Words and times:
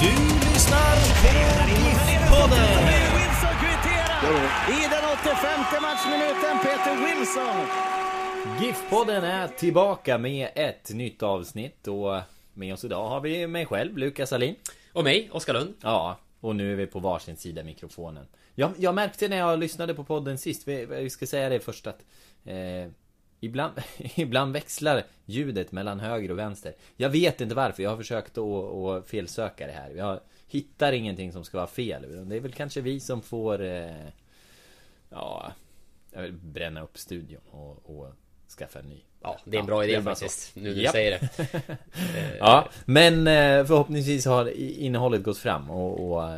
Du 0.00 0.06
lyssnar 0.06 0.96
på 1.22 1.28
GIF-podden! 2.10 2.88
I 4.68 4.82
den 4.90 5.04
85 5.22 5.82
matchminuten, 5.82 6.58
Peter 6.62 6.96
Wilson! 7.04 7.66
GIF-podden 8.60 9.24
är 9.24 9.48
tillbaka 9.48 10.18
med 10.18 10.48
ett 10.54 10.90
nytt 10.90 11.22
avsnitt 11.22 11.88
och 11.88 12.20
med 12.54 12.74
oss 12.74 12.84
idag 12.84 13.08
har 13.08 13.20
vi 13.20 13.46
mig 13.46 13.66
själv, 13.66 13.98
Lukas 13.98 14.32
Alin. 14.32 14.54
Och 14.92 15.04
mig, 15.04 15.30
Oskar 15.32 15.54
Lund. 15.54 15.74
Ja, 15.82 16.18
och 16.40 16.56
nu 16.56 16.72
är 16.72 16.76
vi 16.76 16.86
på 16.86 16.98
varsin 16.98 17.36
sida 17.36 17.62
mikrofonen. 17.62 18.26
Jag, 18.54 18.72
jag 18.78 18.94
märkte 18.94 19.28
när 19.28 19.38
jag 19.38 19.58
lyssnade 19.58 19.94
på 19.94 20.04
podden 20.04 20.38
sist, 20.38 20.68
vi, 20.68 20.86
vi 20.86 21.10
ska 21.10 21.26
säga 21.26 21.48
det 21.48 21.60
först 21.60 21.86
att 21.86 22.00
eh, 22.44 22.90
Ibland, 23.40 23.74
ibland 24.14 24.52
växlar 24.52 25.04
ljudet 25.24 25.72
mellan 25.72 26.00
höger 26.00 26.30
och 26.30 26.38
vänster. 26.38 26.74
Jag 26.96 27.10
vet 27.10 27.40
inte 27.40 27.54
varför, 27.54 27.82
jag 27.82 27.90
har 27.90 27.96
försökt 27.96 28.38
att, 28.38 28.74
att 28.74 29.08
felsöka 29.08 29.66
det 29.66 29.72
här. 29.72 29.90
Jag 29.90 30.20
hittar 30.46 30.92
ingenting 30.92 31.32
som 31.32 31.44
ska 31.44 31.56
vara 31.56 31.66
fel. 31.66 32.28
Det 32.28 32.36
är 32.36 32.40
väl 32.40 32.52
kanske 32.52 32.80
vi 32.80 33.00
som 33.00 33.22
får... 33.22 33.62
Eh, 33.62 34.08
ja... 35.08 35.52
Jag 36.12 36.22
vill 36.22 36.32
bränna 36.32 36.82
upp 36.82 36.98
studion 36.98 37.40
och, 37.50 37.90
och 37.90 38.12
skaffa 38.58 38.78
en 38.78 38.84
ny. 38.84 38.96
Ja, 39.22 39.38
det 39.44 39.56
är 39.56 39.60
en 39.60 39.66
bra 39.66 39.84
ja, 39.84 39.90
idé 39.90 40.02
faktiskt. 40.02 40.56
Nu 40.56 40.74
när 40.74 40.82
du 40.82 40.88
säger 40.88 41.10
det. 41.10 41.28
ja, 42.38 42.68
men 42.84 43.26
eh, 43.26 43.66
förhoppningsvis 43.66 44.26
har 44.26 44.58
innehållet 44.58 45.22
gått 45.22 45.38
fram 45.38 45.70
och, 45.70 46.10
och 46.10 46.28
eh, 46.28 46.36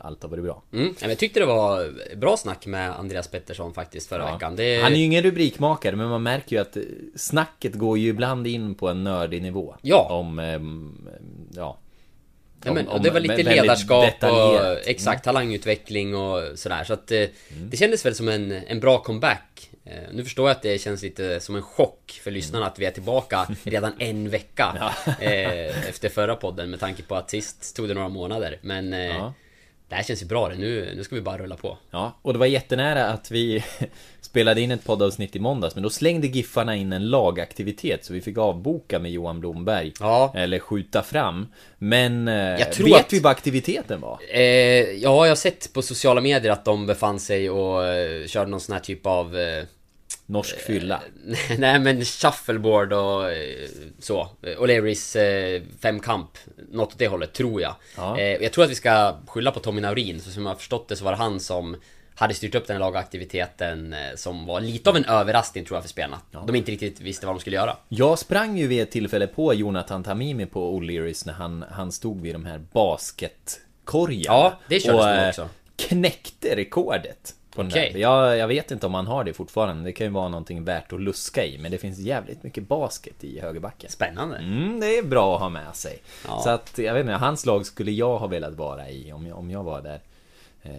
allt 0.00 0.22
har 0.22 0.30
varit 0.30 0.44
bra. 0.44 0.62
Mm, 0.72 0.94
jag 1.00 1.18
tyckte 1.18 1.40
det 1.40 1.46
var 1.46 1.92
bra 2.16 2.36
snack 2.36 2.66
med 2.66 2.98
Andreas 2.98 3.28
Pettersson 3.28 3.74
faktiskt 3.74 4.08
förra 4.08 4.22
ja. 4.22 4.32
veckan. 4.32 4.56
Det... 4.56 4.80
Han 4.82 4.92
är 4.92 4.96
ju 4.96 5.04
ingen 5.04 5.22
rubrikmakare, 5.22 5.96
men 5.96 6.08
man 6.08 6.22
märker 6.22 6.56
ju 6.56 6.62
att 6.62 6.76
snacket 7.16 7.74
går 7.74 7.98
ju 7.98 8.08
ibland 8.08 8.46
in 8.46 8.74
på 8.74 8.88
en 8.88 9.04
nördig 9.04 9.42
nivå. 9.42 9.74
Ja. 9.82 10.08
Om, 10.10 10.38
ja. 11.50 11.78
Ja, 12.64 12.72
men, 12.72 12.88
och 12.88 13.02
det 13.02 13.10
var 13.10 13.20
lite 13.20 13.42
ledarskap 13.42 14.14
och 14.22 14.88
exakt 14.88 15.26
mm. 15.26 15.34
talangutveckling 15.34 16.16
och 16.16 16.58
sådär 16.58 16.84
så 16.84 16.92
att 16.92 17.10
mm. 17.10 17.30
Det 17.50 17.76
kändes 17.76 18.06
väl 18.06 18.14
som 18.14 18.28
en, 18.28 18.52
en 18.52 18.80
bra 18.80 18.98
comeback 18.98 19.68
Eh, 19.70 19.77
nu 20.12 20.24
förstår 20.24 20.48
jag 20.48 20.56
att 20.56 20.62
det 20.62 20.80
känns 20.80 21.02
lite 21.02 21.40
som 21.40 21.56
en 21.56 21.62
chock 21.62 22.20
för 22.22 22.30
lyssnarna 22.30 22.66
att 22.66 22.78
vi 22.78 22.84
är 22.84 22.90
tillbaka 22.90 23.48
redan 23.62 23.92
en 23.98 24.30
vecka. 24.30 24.92
Eh, 25.20 25.88
efter 25.88 26.08
förra 26.08 26.36
podden 26.36 26.70
med 26.70 26.80
tanke 26.80 27.02
på 27.02 27.14
att 27.14 27.30
sist 27.30 27.76
tog 27.76 27.88
det 27.88 27.94
några 27.94 28.08
månader. 28.08 28.58
Men 28.62 28.92
eh, 28.92 29.00
ja. 29.00 29.32
det 29.88 29.94
här 29.94 30.02
känns 30.02 30.22
ju 30.22 30.26
bra 30.26 30.48
nu, 30.48 30.92
nu 30.96 31.04
ska 31.04 31.14
vi 31.14 31.20
bara 31.20 31.38
rulla 31.38 31.56
på. 31.56 31.78
Ja, 31.90 32.18
och 32.22 32.32
det 32.32 32.38
var 32.38 32.46
jättenära 32.46 33.06
att 33.06 33.30
vi 33.30 33.64
spelade 34.20 34.60
in 34.60 34.70
ett 34.70 34.84
poddavsnitt 34.84 35.36
i 35.36 35.38
måndags 35.38 35.74
men 35.74 35.82
då 35.82 35.90
slängde 35.90 36.26
Giffarna 36.26 36.76
in 36.76 36.92
en 36.92 37.10
lagaktivitet 37.10 38.04
så 38.04 38.12
vi 38.12 38.20
fick 38.20 38.38
avboka 38.38 38.98
med 38.98 39.10
Johan 39.10 39.40
Blomberg. 39.40 39.92
Ja. 40.00 40.32
Eller 40.36 40.58
skjuta 40.58 41.02
fram. 41.02 41.46
Men 41.78 42.24
vet 42.24 42.68
att... 42.68 43.12
vi 43.12 43.20
vad 43.20 43.32
aktiviteten 43.32 44.00
var? 44.00 44.18
Eh, 44.30 44.40
ja, 44.42 45.26
jag 45.26 45.30
har 45.30 45.34
sett 45.34 45.72
på 45.72 45.82
sociala 45.82 46.20
medier 46.20 46.52
att 46.52 46.64
de 46.64 46.86
befann 46.86 47.20
sig 47.20 47.50
och 47.50 47.84
eh, 47.84 48.26
körde 48.26 48.50
någon 48.50 48.60
sån 48.60 48.72
här 48.72 48.80
typ 48.80 49.06
av 49.06 49.38
eh, 49.38 49.64
Norsk 50.30 50.60
fylla? 50.60 51.02
Nej 51.58 51.78
men 51.78 52.04
shuffleboard 52.04 52.92
och 52.92 53.32
eh, 53.32 53.68
så. 53.98 54.28
O'Learys 54.42 55.16
eh, 55.18 55.62
femkamp. 55.80 56.30
Något 56.70 56.92
åt 56.92 56.98
det 56.98 57.08
hållet, 57.08 57.32
tror 57.32 57.60
jag. 57.60 57.74
Ja. 57.96 58.18
Eh, 58.18 58.42
jag 58.42 58.52
tror 58.52 58.64
att 58.64 58.70
vi 58.70 58.74
ska 58.74 59.16
skylla 59.26 59.50
på 59.50 59.60
Tommy 59.60 59.80
Naurin, 59.80 60.20
för 60.20 60.30
som 60.30 60.42
jag 60.42 60.50
har 60.50 60.56
förstått 60.56 60.88
det 60.88 60.96
så 60.96 61.04
var 61.04 61.12
det 61.12 61.18
han 61.18 61.40
som 61.40 61.76
hade 62.14 62.34
styrt 62.34 62.54
upp 62.54 62.66
den 62.66 62.74
här 62.76 62.80
lagaktiviteten 62.80 63.94
som 64.14 64.46
var 64.46 64.60
lite 64.60 64.90
av 64.90 64.96
en 64.96 65.04
överraskning 65.04 65.64
tror 65.64 65.76
jag 65.76 65.82
för 65.84 65.88
spelarna. 65.88 66.20
Ja. 66.30 66.44
De 66.46 66.56
inte 66.56 66.72
riktigt 66.72 67.00
visste 67.00 67.26
vad 67.26 67.34
de 67.34 67.40
skulle 67.40 67.56
göra. 67.56 67.76
Jag 67.88 68.18
sprang 68.18 68.58
ju 68.58 68.66
vid 68.66 68.82
ett 68.82 68.90
tillfälle 68.90 69.26
på 69.26 69.54
Jonathan 69.54 70.04
Tamimi 70.04 70.46
på 70.46 70.80
O'Learys 70.80 71.26
när 71.26 71.32
han, 71.32 71.64
han 71.70 71.92
stod 71.92 72.20
vid 72.20 72.34
de 72.34 72.44
här 72.44 72.58
basketkorgarna. 72.72 74.24
Ja, 74.24 74.58
det 74.68 74.80
kördes 74.80 75.18
nog 75.18 75.28
också. 75.28 75.48
knäckte 75.76 76.56
rekordet. 76.56 77.34
På 77.58 77.64
okay. 77.64 78.00
Jag, 78.00 78.36
jag 78.36 78.48
vet 78.48 78.70
inte 78.70 78.86
om 78.86 78.94
han 78.94 79.06
har 79.06 79.24
det 79.24 79.32
fortfarande. 79.32 79.84
Det 79.84 79.92
kan 79.92 80.06
ju 80.06 80.12
vara 80.12 80.28
någonting 80.28 80.64
värt 80.64 80.92
att 80.92 81.00
luska 81.00 81.44
i. 81.44 81.58
Men 81.58 81.70
det 81.70 81.78
finns 81.78 81.98
jävligt 81.98 82.42
mycket 82.42 82.68
basket 82.68 83.24
i 83.24 83.40
högerbacken. 83.40 83.90
Spännande. 83.90 84.36
Mm, 84.36 84.80
det 84.80 84.98
är 84.98 85.02
bra 85.02 85.34
att 85.34 85.40
ha 85.40 85.48
med 85.48 85.76
sig. 85.76 85.98
Ja. 86.26 86.40
Så 86.44 86.50
att, 86.50 86.78
jag 86.78 86.94
vet 86.94 87.00
inte, 87.00 87.12
hans 87.12 87.46
lag 87.46 87.66
skulle 87.66 87.90
jag 87.90 88.18
ha 88.18 88.26
velat 88.26 88.54
vara 88.54 88.90
i 88.90 89.12
om 89.12 89.26
jag, 89.26 89.38
om 89.38 89.50
jag 89.50 89.64
var 89.64 89.82
där. 89.82 90.00
Eh, 90.62 90.72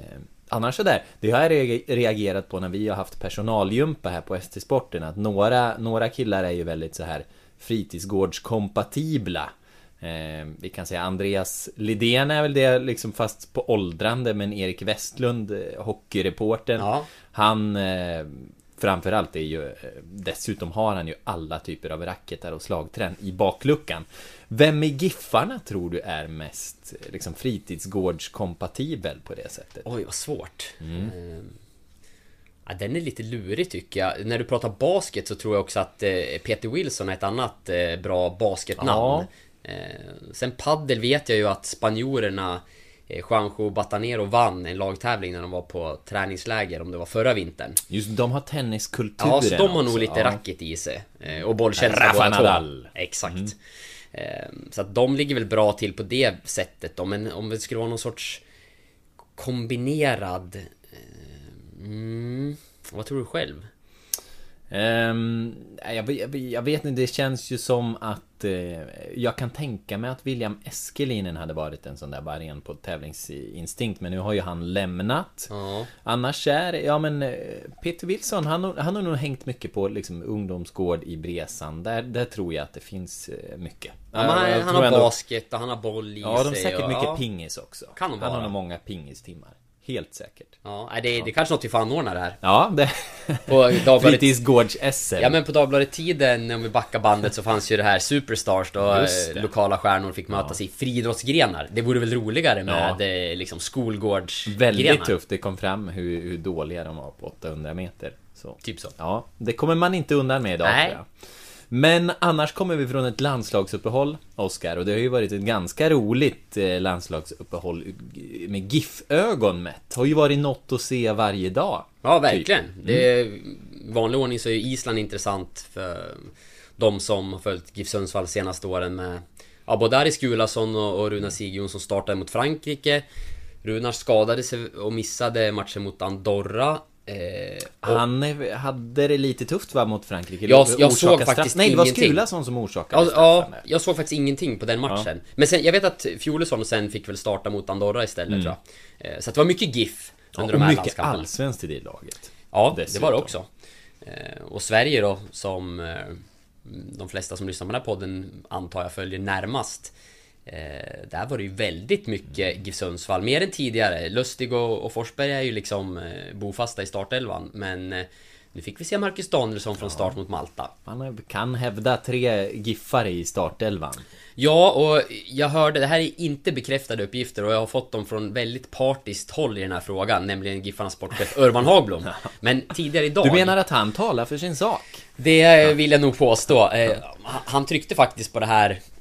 annars 0.50 0.76
sådär, 0.76 1.04
det 1.20 1.32
har 1.32 1.42
jag 1.42 1.82
reagerat 1.88 2.50
på 2.50 2.60
när 2.60 2.70
vi 2.70 2.88
har 2.88 2.96
haft 2.96 3.22
personalgympa 3.22 4.10
här 4.10 4.22
på 4.22 4.36
ST-sporten. 4.36 5.04
Att 5.04 5.16
några, 5.16 5.78
några 5.78 6.10
killar 6.10 6.44
är 6.44 6.52
ju 6.52 6.64
väldigt 6.64 6.96
så 6.96 7.04
här 7.04 7.26
fritidsgårdskompatibla. 7.58 9.50
Eh, 10.00 10.48
vi 10.60 10.70
kan 10.70 10.86
säga 10.86 11.02
Andreas 11.02 11.70
Lidén 11.76 12.32
är 12.32 12.42
väl 12.42 12.54
det 12.54 12.80
liksom 12.80 13.12
fast 13.12 13.54
på 13.54 13.70
åldrande 13.72 14.34
men 14.34 14.54
Erik 14.54 14.82
Westlund, 14.82 15.52
eh, 15.52 15.84
hockeyreporten 15.84 16.80
ja. 16.80 17.06
Han 17.32 17.76
eh, 17.76 18.26
Framförallt 18.78 19.36
är 19.36 19.40
ju 19.40 19.66
eh, 19.66 19.74
Dessutom 20.04 20.72
har 20.72 20.96
han 20.96 21.08
ju 21.08 21.14
alla 21.24 21.60
typer 21.60 21.90
av 21.90 22.06
racketar 22.06 22.52
och 22.52 22.62
slagträn 22.62 23.16
i 23.20 23.32
bakluckan 23.32 24.06
Vem 24.48 24.84
i 24.84 24.88
Giffarna 24.88 25.60
tror 25.60 25.90
du 25.90 26.00
är 26.00 26.28
mest 26.28 26.94
liksom 27.10 27.34
fritidsgårdskompatibel 27.34 29.20
på 29.24 29.34
det 29.34 29.52
sättet? 29.52 29.82
Oj 29.86 30.04
vad 30.04 30.14
svårt 30.14 30.74
mm. 30.80 31.10
Ehm, 31.16 31.54
ja, 32.66 32.74
Den 32.74 32.96
är 32.96 33.02
lite 33.02 33.24
lurig 33.24 33.70
tycker 33.70 34.00
jag 34.00 34.26
När 34.26 34.38
du 34.38 34.44
pratar 34.46 34.70
basket 34.70 35.28
så 35.28 35.36
tror 35.36 35.56
jag 35.56 35.62
också 35.62 35.80
att 35.80 35.98
Peter 36.44 36.70
Wilson 36.70 37.10
är 37.10 37.14
ett 37.14 37.24
annat 37.24 37.70
bra 38.04 38.38
basketnamn 38.40 38.90
ja. 38.90 39.28
Eh, 39.70 40.32
sen 40.34 40.52
paddel 40.52 41.00
vet 41.00 41.30
jag 41.30 41.38
ju 41.38 41.48
att 41.48 41.66
spanjorerna 41.66 42.62
eh, 43.08 43.24
Juanjo 43.30 43.70
Batanero 43.70 44.26
vann 44.26 44.66
en 44.66 44.78
lagtävling 44.78 45.34
när 45.34 45.42
de 45.42 45.52
var 45.52 45.62
på 45.62 46.00
träningsläger 46.06 46.82
om 46.82 46.92
det 46.92 46.98
var 46.98 47.06
förra 47.06 47.34
vintern. 47.34 47.74
Just 47.88 48.10
de 48.18 48.32
har 48.32 48.42
tenniskulturen 48.42 49.34
Ja, 49.34 49.42
så 49.42 49.56
de 49.56 49.72
har 49.72 49.84
nog 49.84 50.00
lite 50.00 50.20
ja. 50.20 50.26
racket 50.26 50.62
i 50.62 50.78
sig. 50.78 51.04
Eh, 51.20 51.42
och 51.42 51.56
bollkänsla 51.56 52.12
båda 52.14 52.30
Nadal. 52.30 52.88
Exakt. 52.94 53.36
Mm. 53.36 53.48
Så 54.72 54.82
att 54.82 54.96
de 54.96 55.16
ligger 55.16 55.36
väl 55.36 55.46
bra 55.46 55.74
till 55.74 55.94
på 55.94 56.04
det 56.04 56.36
sättet 56.44 56.96
då, 56.96 57.06
men 57.06 57.32
om 57.32 57.50
det 57.50 57.60
skulle 57.60 57.78
vara 57.78 57.90
någon 57.90 58.00
sorts 58.00 58.42
kombinerad... 59.36 60.58
Mm, 61.80 62.58
vad 62.92 63.06
tror 63.06 63.20
du 63.20 63.26
själv? 63.26 63.66
Um, 64.72 65.56
jag, 65.96 66.12
jag, 66.12 66.36
jag, 66.36 66.62
vet 66.62 66.86
inte, 66.86 67.02
det 67.02 67.08
känns 67.08 67.52
ju 67.52 67.58
som 67.58 67.98
att 68.02 68.44
uh, 68.44 68.78
Jag 69.16 69.36
kan 69.36 69.50
tänka 69.50 69.98
mig 69.98 70.10
att 70.10 70.28
William 70.28 70.60
Eskelinen 70.66 71.38
hade 71.38 71.54
varit 71.54 71.86
en 71.86 71.98
sån 71.98 72.12
där 72.12 72.22
variant 72.22 72.64
på 72.64 72.74
tävlingsinstinkt 72.74 74.02
Men 74.02 74.12
nu 74.12 74.20
har 74.20 74.34
ju 74.34 74.42
han 74.42 74.74
lämnat. 74.74 75.48
Ja. 75.50 75.86
Annars 76.04 76.48
är 76.48 76.74
ja 76.74 77.00
men 77.00 77.24
uh, 77.24 77.34
Peter 77.84 78.08
Wilson 78.08 78.46
han, 78.46 78.64
han 78.78 78.96
har 78.96 79.02
nog 79.02 79.16
hängt 79.16 79.46
mycket 79.46 79.74
på 79.74 79.88
liksom 79.88 80.24
ungdomsgård 80.24 81.04
i 81.04 81.18
Bresan 81.18 81.84
Där, 81.84 82.02
där 82.02 82.26
tror 82.26 82.54
jag 82.54 82.64
att 82.64 82.74
det 82.74 82.80
finns 82.80 83.30
uh, 83.30 83.58
mycket. 83.58 83.92
Ja, 84.12 84.20
han, 84.20 84.62
han 84.62 84.76
har 84.76 84.92
basket 84.92 85.54
och 85.54 85.60
han 85.60 85.70
har 85.70 85.78
boll 85.78 86.18
i 86.18 86.22
ja, 86.22 86.28
sig 86.28 86.38
Ja, 86.38 86.44
de 86.44 86.50
har 86.50 86.56
säkert 86.56 86.84
och, 86.84 86.90
mycket 86.90 87.04
ja. 87.04 87.18
pingis 87.18 87.58
också. 87.58 87.86
Kan 87.96 88.12
Han 88.12 88.32
har 88.32 88.42
nog 88.42 88.52
många 88.52 88.78
pingisstimmar 88.78 89.54
Helt 89.90 90.14
säkert. 90.14 90.48
Ja, 90.64 90.90
det, 91.04 91.10
är, 91.10 91.24
det 91.24 91.30
är 91.30 91.34
kanske 91.34 91.54
något 91.54 91.66
vi 91.66 91.70
får 91.70 91.80
anordna 91.80 92.14
det 92.14 92.20
här. 92.20 92.38
Ja, 92.42 92.72
det... 92.78 92.92
På 93.46 93.62
Dagbladet... 93.86 94.04
Fritidsgårds-SM. 94.04 95.22
Ja, 95.22 95.30
men 95.30 95.44
på 95.44 95.52
Dagbladet-tiden, 95.52 96.52
om 96.52 96.64
vi 96.64 96.70
backar 96.70 97.00
bandet, 97.00 97.34
så 97.34 97.44
fanns 97.44 97.72
ju 97.72 97.78
det 97.78 97.84
här 97.84 98.00
Superstars 98.00 98.72
då 98.72 99.06
lokala 99.36 99.78
stjärnor 99.78 100.12
fick 100.12 100.28
mötas 100.28 100.62
ja. 100.62 100.66
i 100.66 100.70
friidrottsgrenar. 100.70 101.70
Det 101.72 101.82
vore 101.82 102.00
väl 102.00 102.14
roligare 102.14 102.64
med 102.64 102.96
ja. 103.00 103.06
Eh, 103.06 103.38
liksom 103.38 103.60
skolgårdsgrenar? 103.60 104.60
Väldigt 104.60 105.06
tufft. 105.06 105.30
Det 105.30 105.38
kom 105.38 105.58
fram 105.58 105.88
hur, 105.88 106.22
hur 106.22 106.38
dåliga 106.38 106.84
de 106.84 106.96
var 106.96 107.12
på 107.12 107.26
800 107.26 107.74
meter. 107.74 108.14
Så. 108.34 108.58
Typ 108.64 108.80
så. 108.80 108.90
Ja, 108.98 109.26
det 109.38 109.54
kommer 109.54 109.76
man 109.76 109.94
inte 109.94 110.16
undan 110.16 110.44
med 110.44 110.54
idag 110.54 110.68
Nej. 110.68 110.90
tror 110.90 110.98
jag. 110.98 111.06
Men 111.72 112.12
annars 112.20 112.52
kommer 112.52 112.76
vi 112.76 112.88
från 112.88 113.06
ett 113.06 113.22
landslagsuppehåll, 113.22 114.18
Oskar, 114.36 114.78
och 114.78 114.86
det 114.86 114.92
har 114.92 115.00
ju 115.00 115.08
varit 115.08 115.32
ett 115.32 115.42
ganska 115.42 115.90
roligt 115.90 116.58
eh, 116.58 116.82
landslagsuppehåll 116.82 117.94
med 118.48 118.74
GIF-ögon 118.74 119.64
mätt. 119.64 119.94
Har 119.96 120.06
ju 120.06 120.14
varit 120.14 120.40
något 120.40 120.72
att 120.72 120.82
se 120.82 121.12
varje 121.12 121.50
dag. 121.50 121.86
Ja, 122.02 122.20
verkligen. 122.20 122.64
Typ. 122.64 122.86
Det 122.86 123.20
är, 123.20 123.40
vanlig 123.90 124.20
ordning 124.20 124.40
så 124.40 124.50
är 124.50 124.54
Island 124.54 125.00
intressant 125.00 125.68
för 125.72 126.16
de 126.76 127.00
som 127.00 127.34
har 127.34 127.40
följt 127.40 127.78
GIF 127.78 127.88
Sundsvall 127.88 128.28
senaste 128.28 128.68
åren 128.68 128.96
med 128.96 129.20
ja, 129.66 129.78
både 129.78 129.98
Aris 129.98 130.18
Gulason 130.18 130.76
och, 130.76 131.00
och 131.00 131.10
Runar 131.12 131.30
Sigjon 131.30 131.70
som 131.70 131.80
startade 131.80 132.16
mot 132.16 132.30
Frankrike. 132.30 133.04
Runar 133.64 133.92
skadade 133.92 134.44
sig 134.44 134.66
och 134.68 134.94
missade 134.94 135.52
matchen 135.52 135.84
mot 135.84 136.02
Andorra 136.02 136.80
Eh, 137.10 137.58
han 137.80 138.24
hade 138.52 139.08
det 139.08 139.18
lite 139.18 139.46
tufft 139.46 139.76
va 139.76 139.86
mot 139.86 140.06
Frankrike? 140.06 140.46
Jag, 140.46 140.68
jag 140.78 140.94
såg 140.94 141.26
faktiskt 141.26 141.56
Nej, 141.56 141.70
det 141.70 141.76
var 141.76 141.86
Skulason 141.86 142.46
som 142.46 142.58
orsakade 142.58 143.06
ja, 143.06 143.12
ja, 143.16 143.58
jag 143.64 143.82
såg 143.82 143.96
faktiskt 143.96 144.14
ingenting 144.14 144.60
på 144.60 144.66
den 144.66 144.80
matchen. 144.80 145.22
Ja. 145.26 145.32
Men 145.36 145.48
sen, 145.48 145.64
jag 145.64 145.72
vet 145.72 145.84
att 145.84 146.06
Fjolesson 146.20 146.66
sen 146.66 146.92
fick 146.92 147.10
väl 147.10 147.18
starta 147.18 147.50
mot 147.50 147.70
Andorra 147.70 148.04
istället 148.04 148.34
mm. 148.34 148.42
tror 148.42 148.56
jag. 148.98 149.12
Eh, 149.12 149.20
så 149.20 149.32
det 149.32 149.38
var 149.38 149.46
mycket 149.46 149.76
GIF 149.76 150.14
under 150.38 150.54
ja, 150.54 150.60
de 150.60 150.64
här 150.64 150.78
Och 150.78 150.86
mycket 150.86 151.00
allsvenskt 151.00 151.64
i 151.64 151.68
det 151.68 151.84
laget. 151.84 152.32
Ja, 152.52 152.74
Dessutom. 152.78 153.02
det 153.02 153.06
var 153.06 153.12
det 153.12 153.18
också. 153.18 153.46
Eh, 154.02 154.44
och 154.44 154.62
Sverige 154.62 155.02
då, 155.02 155.20
som 155.32 155.80
eh, 155.80 155.96
de 156.98 157.10
flesta 157.10 157.38
som 157.38 157.48
lyssnar 157.48 157.68
på 157.68 157.72
den 157.72 157.82
här 157.82 157.86
podden 157.86 158.46
antar 158.50 158.82
jag 158.82 158.94
följer 158.94 159.20
närmast. 159.20 159.94
Eh, 160.46 161.10
där 161.10 161.26
var 161.26 161.38
det 161.38 161.44
ju 161.44 161.50
väldigt 161.50 162.08
mycket 162.08 162.68
GIF 162.68 162.76
Sundsvall, 162.76 163.22
mer 163.22 163.42
än 163.42 163.52
tidigare. 163.52 164.10
Lustig 164.10 164.54
och, 164.54 164.86
och 164.86 164.94
Forsberg 164.94 165.32
är 165.32 165.42
ju 165.42 165.52
liksom 165.52 165.98
eh, 165.98 166.36
bofasta 166.36 166.84
i 166.84 166.86
startelvan, 166.86 167.52
men 167.54 167.94
eh, 167.94 168.06
nu 168.52 168.62
fick 168.62 168.82
vi 168.82 168.86
se 168.86 168.98
Marcus 168.98 169.30
Danielsson 169.30 169.78
från 169.78 169.90
start 169.90 170.16
mot 170.16 170.30
Malta. 170.30 170.72
Man 170.84 171.18
kan 171.28 171.56
hävda 171.56 171.98
tre 171.98 172.52
Giffare 172.54 173.10
i 173.10 173.26
startelvan. 173.26 173.94
Ja, 174.36 174.72
och 174.72 175.02
jag 175.28 175.50
hörde, 175.50 175.80
det 175.80 175.86
här 175.86 176.00
är 176.00 176.22
inte 176.22 176.52
bekräftade 176.52 177.04
uppgifter 177.04 177.44
och 177.44 177.54
jag 177.54 177.60
har 177.60 177.68
fått 177.68 177.92
dem 177.92 178.06
från 178.06 178.34
väldigt 178.34 178.72
partiskt 178.72 179.32
håll 179.32 179.58
i 179.58 179.62
den 179.62 179.72
här 179.72 179.80
frågan, 179.80 180.28
nämligen 180.28 180.62
Giffarnas 180.62 180.94
sportchef 180.94 181.38
Urban 181.38 181.66
Hagblom. 181.66 182.04
Men 182.40 182.62
tidigare 182.62 183.06
idag... 183.06 183.26
Du 183.26 183.32
menar 183.32 183.58
att 183.58 183.70
han 183.70 183.92
talar 183.92 184.26
för 184.26 184.38
sin 184.38 184.56
sak? 184.56 184.82
Det 185.16 185.74
vill 185.74 185.92
jag 185.92 186.02
nog 186.02 186.18
påstå. 186.18 186.72
Han 187.24 187.66
tryckte 187.66 187.96
faktiskt 187.96 188.34
på 188.34 188.40
det 188.40 188.46
här 188.46 188.72
Eh, 188.72 188.99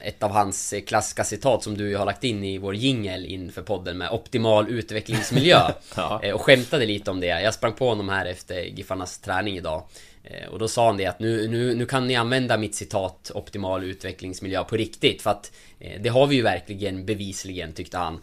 ett 0.00 0.22
av 0.22 0.30
hans 0.30 0.74
klassiska 0.86 1.24
citat 1.24 1.62
som 1.62 1.76
du 1.76 1.96
har 1.96 2.06
lagt 2.06 2.24
in 2.24 2.44
i 2.44 2.58
vår 2.58 2.74
jingel 2.74 3.26
inför 3.26 3.62
podden 3.62 3.98
med 3.98 4.10
optimal 4.10 4.68
utvecklingsmiljö. 4.68 5.60
ja. 5.96 6.20
Eh, 6.22 6.34
och 6.34 6.40
skämtade 6.40 6.86
lite 6.86 7.10
om 7.10 7.20
det. 7.20 7.26
Jag 7.26 7.54
sprang 7.54 7.72
på 7.72 7.88
honom 7.88 8.08
här 8.08 8.26
efter 8.26 8.62
Giffarnas 8.62 9.18
träning 9.18 9.56
idag. 9.56 9.82
Eh, 10.24 10.48
och 10.48 10.58
då 10.58 10.68
sa 10.68 10.86
han 10.86 10.96
det 10.96 11.06
att 11.06 11.20
nu, 11.20 11.48
nu, 11.48 11.74
nu 11.74 11.86
kan 11.86 12.06
ni 12.06 12.14
använda 12.14 12.56
mitt 12.56 12.74
citat 12.74 13.30
optimal 13.34 13.84
utvecklingsmiljö 13.84 14.64
på 14.64 14.76
riktigt. 14.76 15.22
För 15.22 15.30
att 15.30 15.52
det 16.00 16.08
har 16.08 16.26
vi 16.26 16.36
ju 16.36 16.42
verkligen 16.42 17.06
bevisligen 17.06 17.72
tyckte 17.72 17.98
han. 17.98 18.20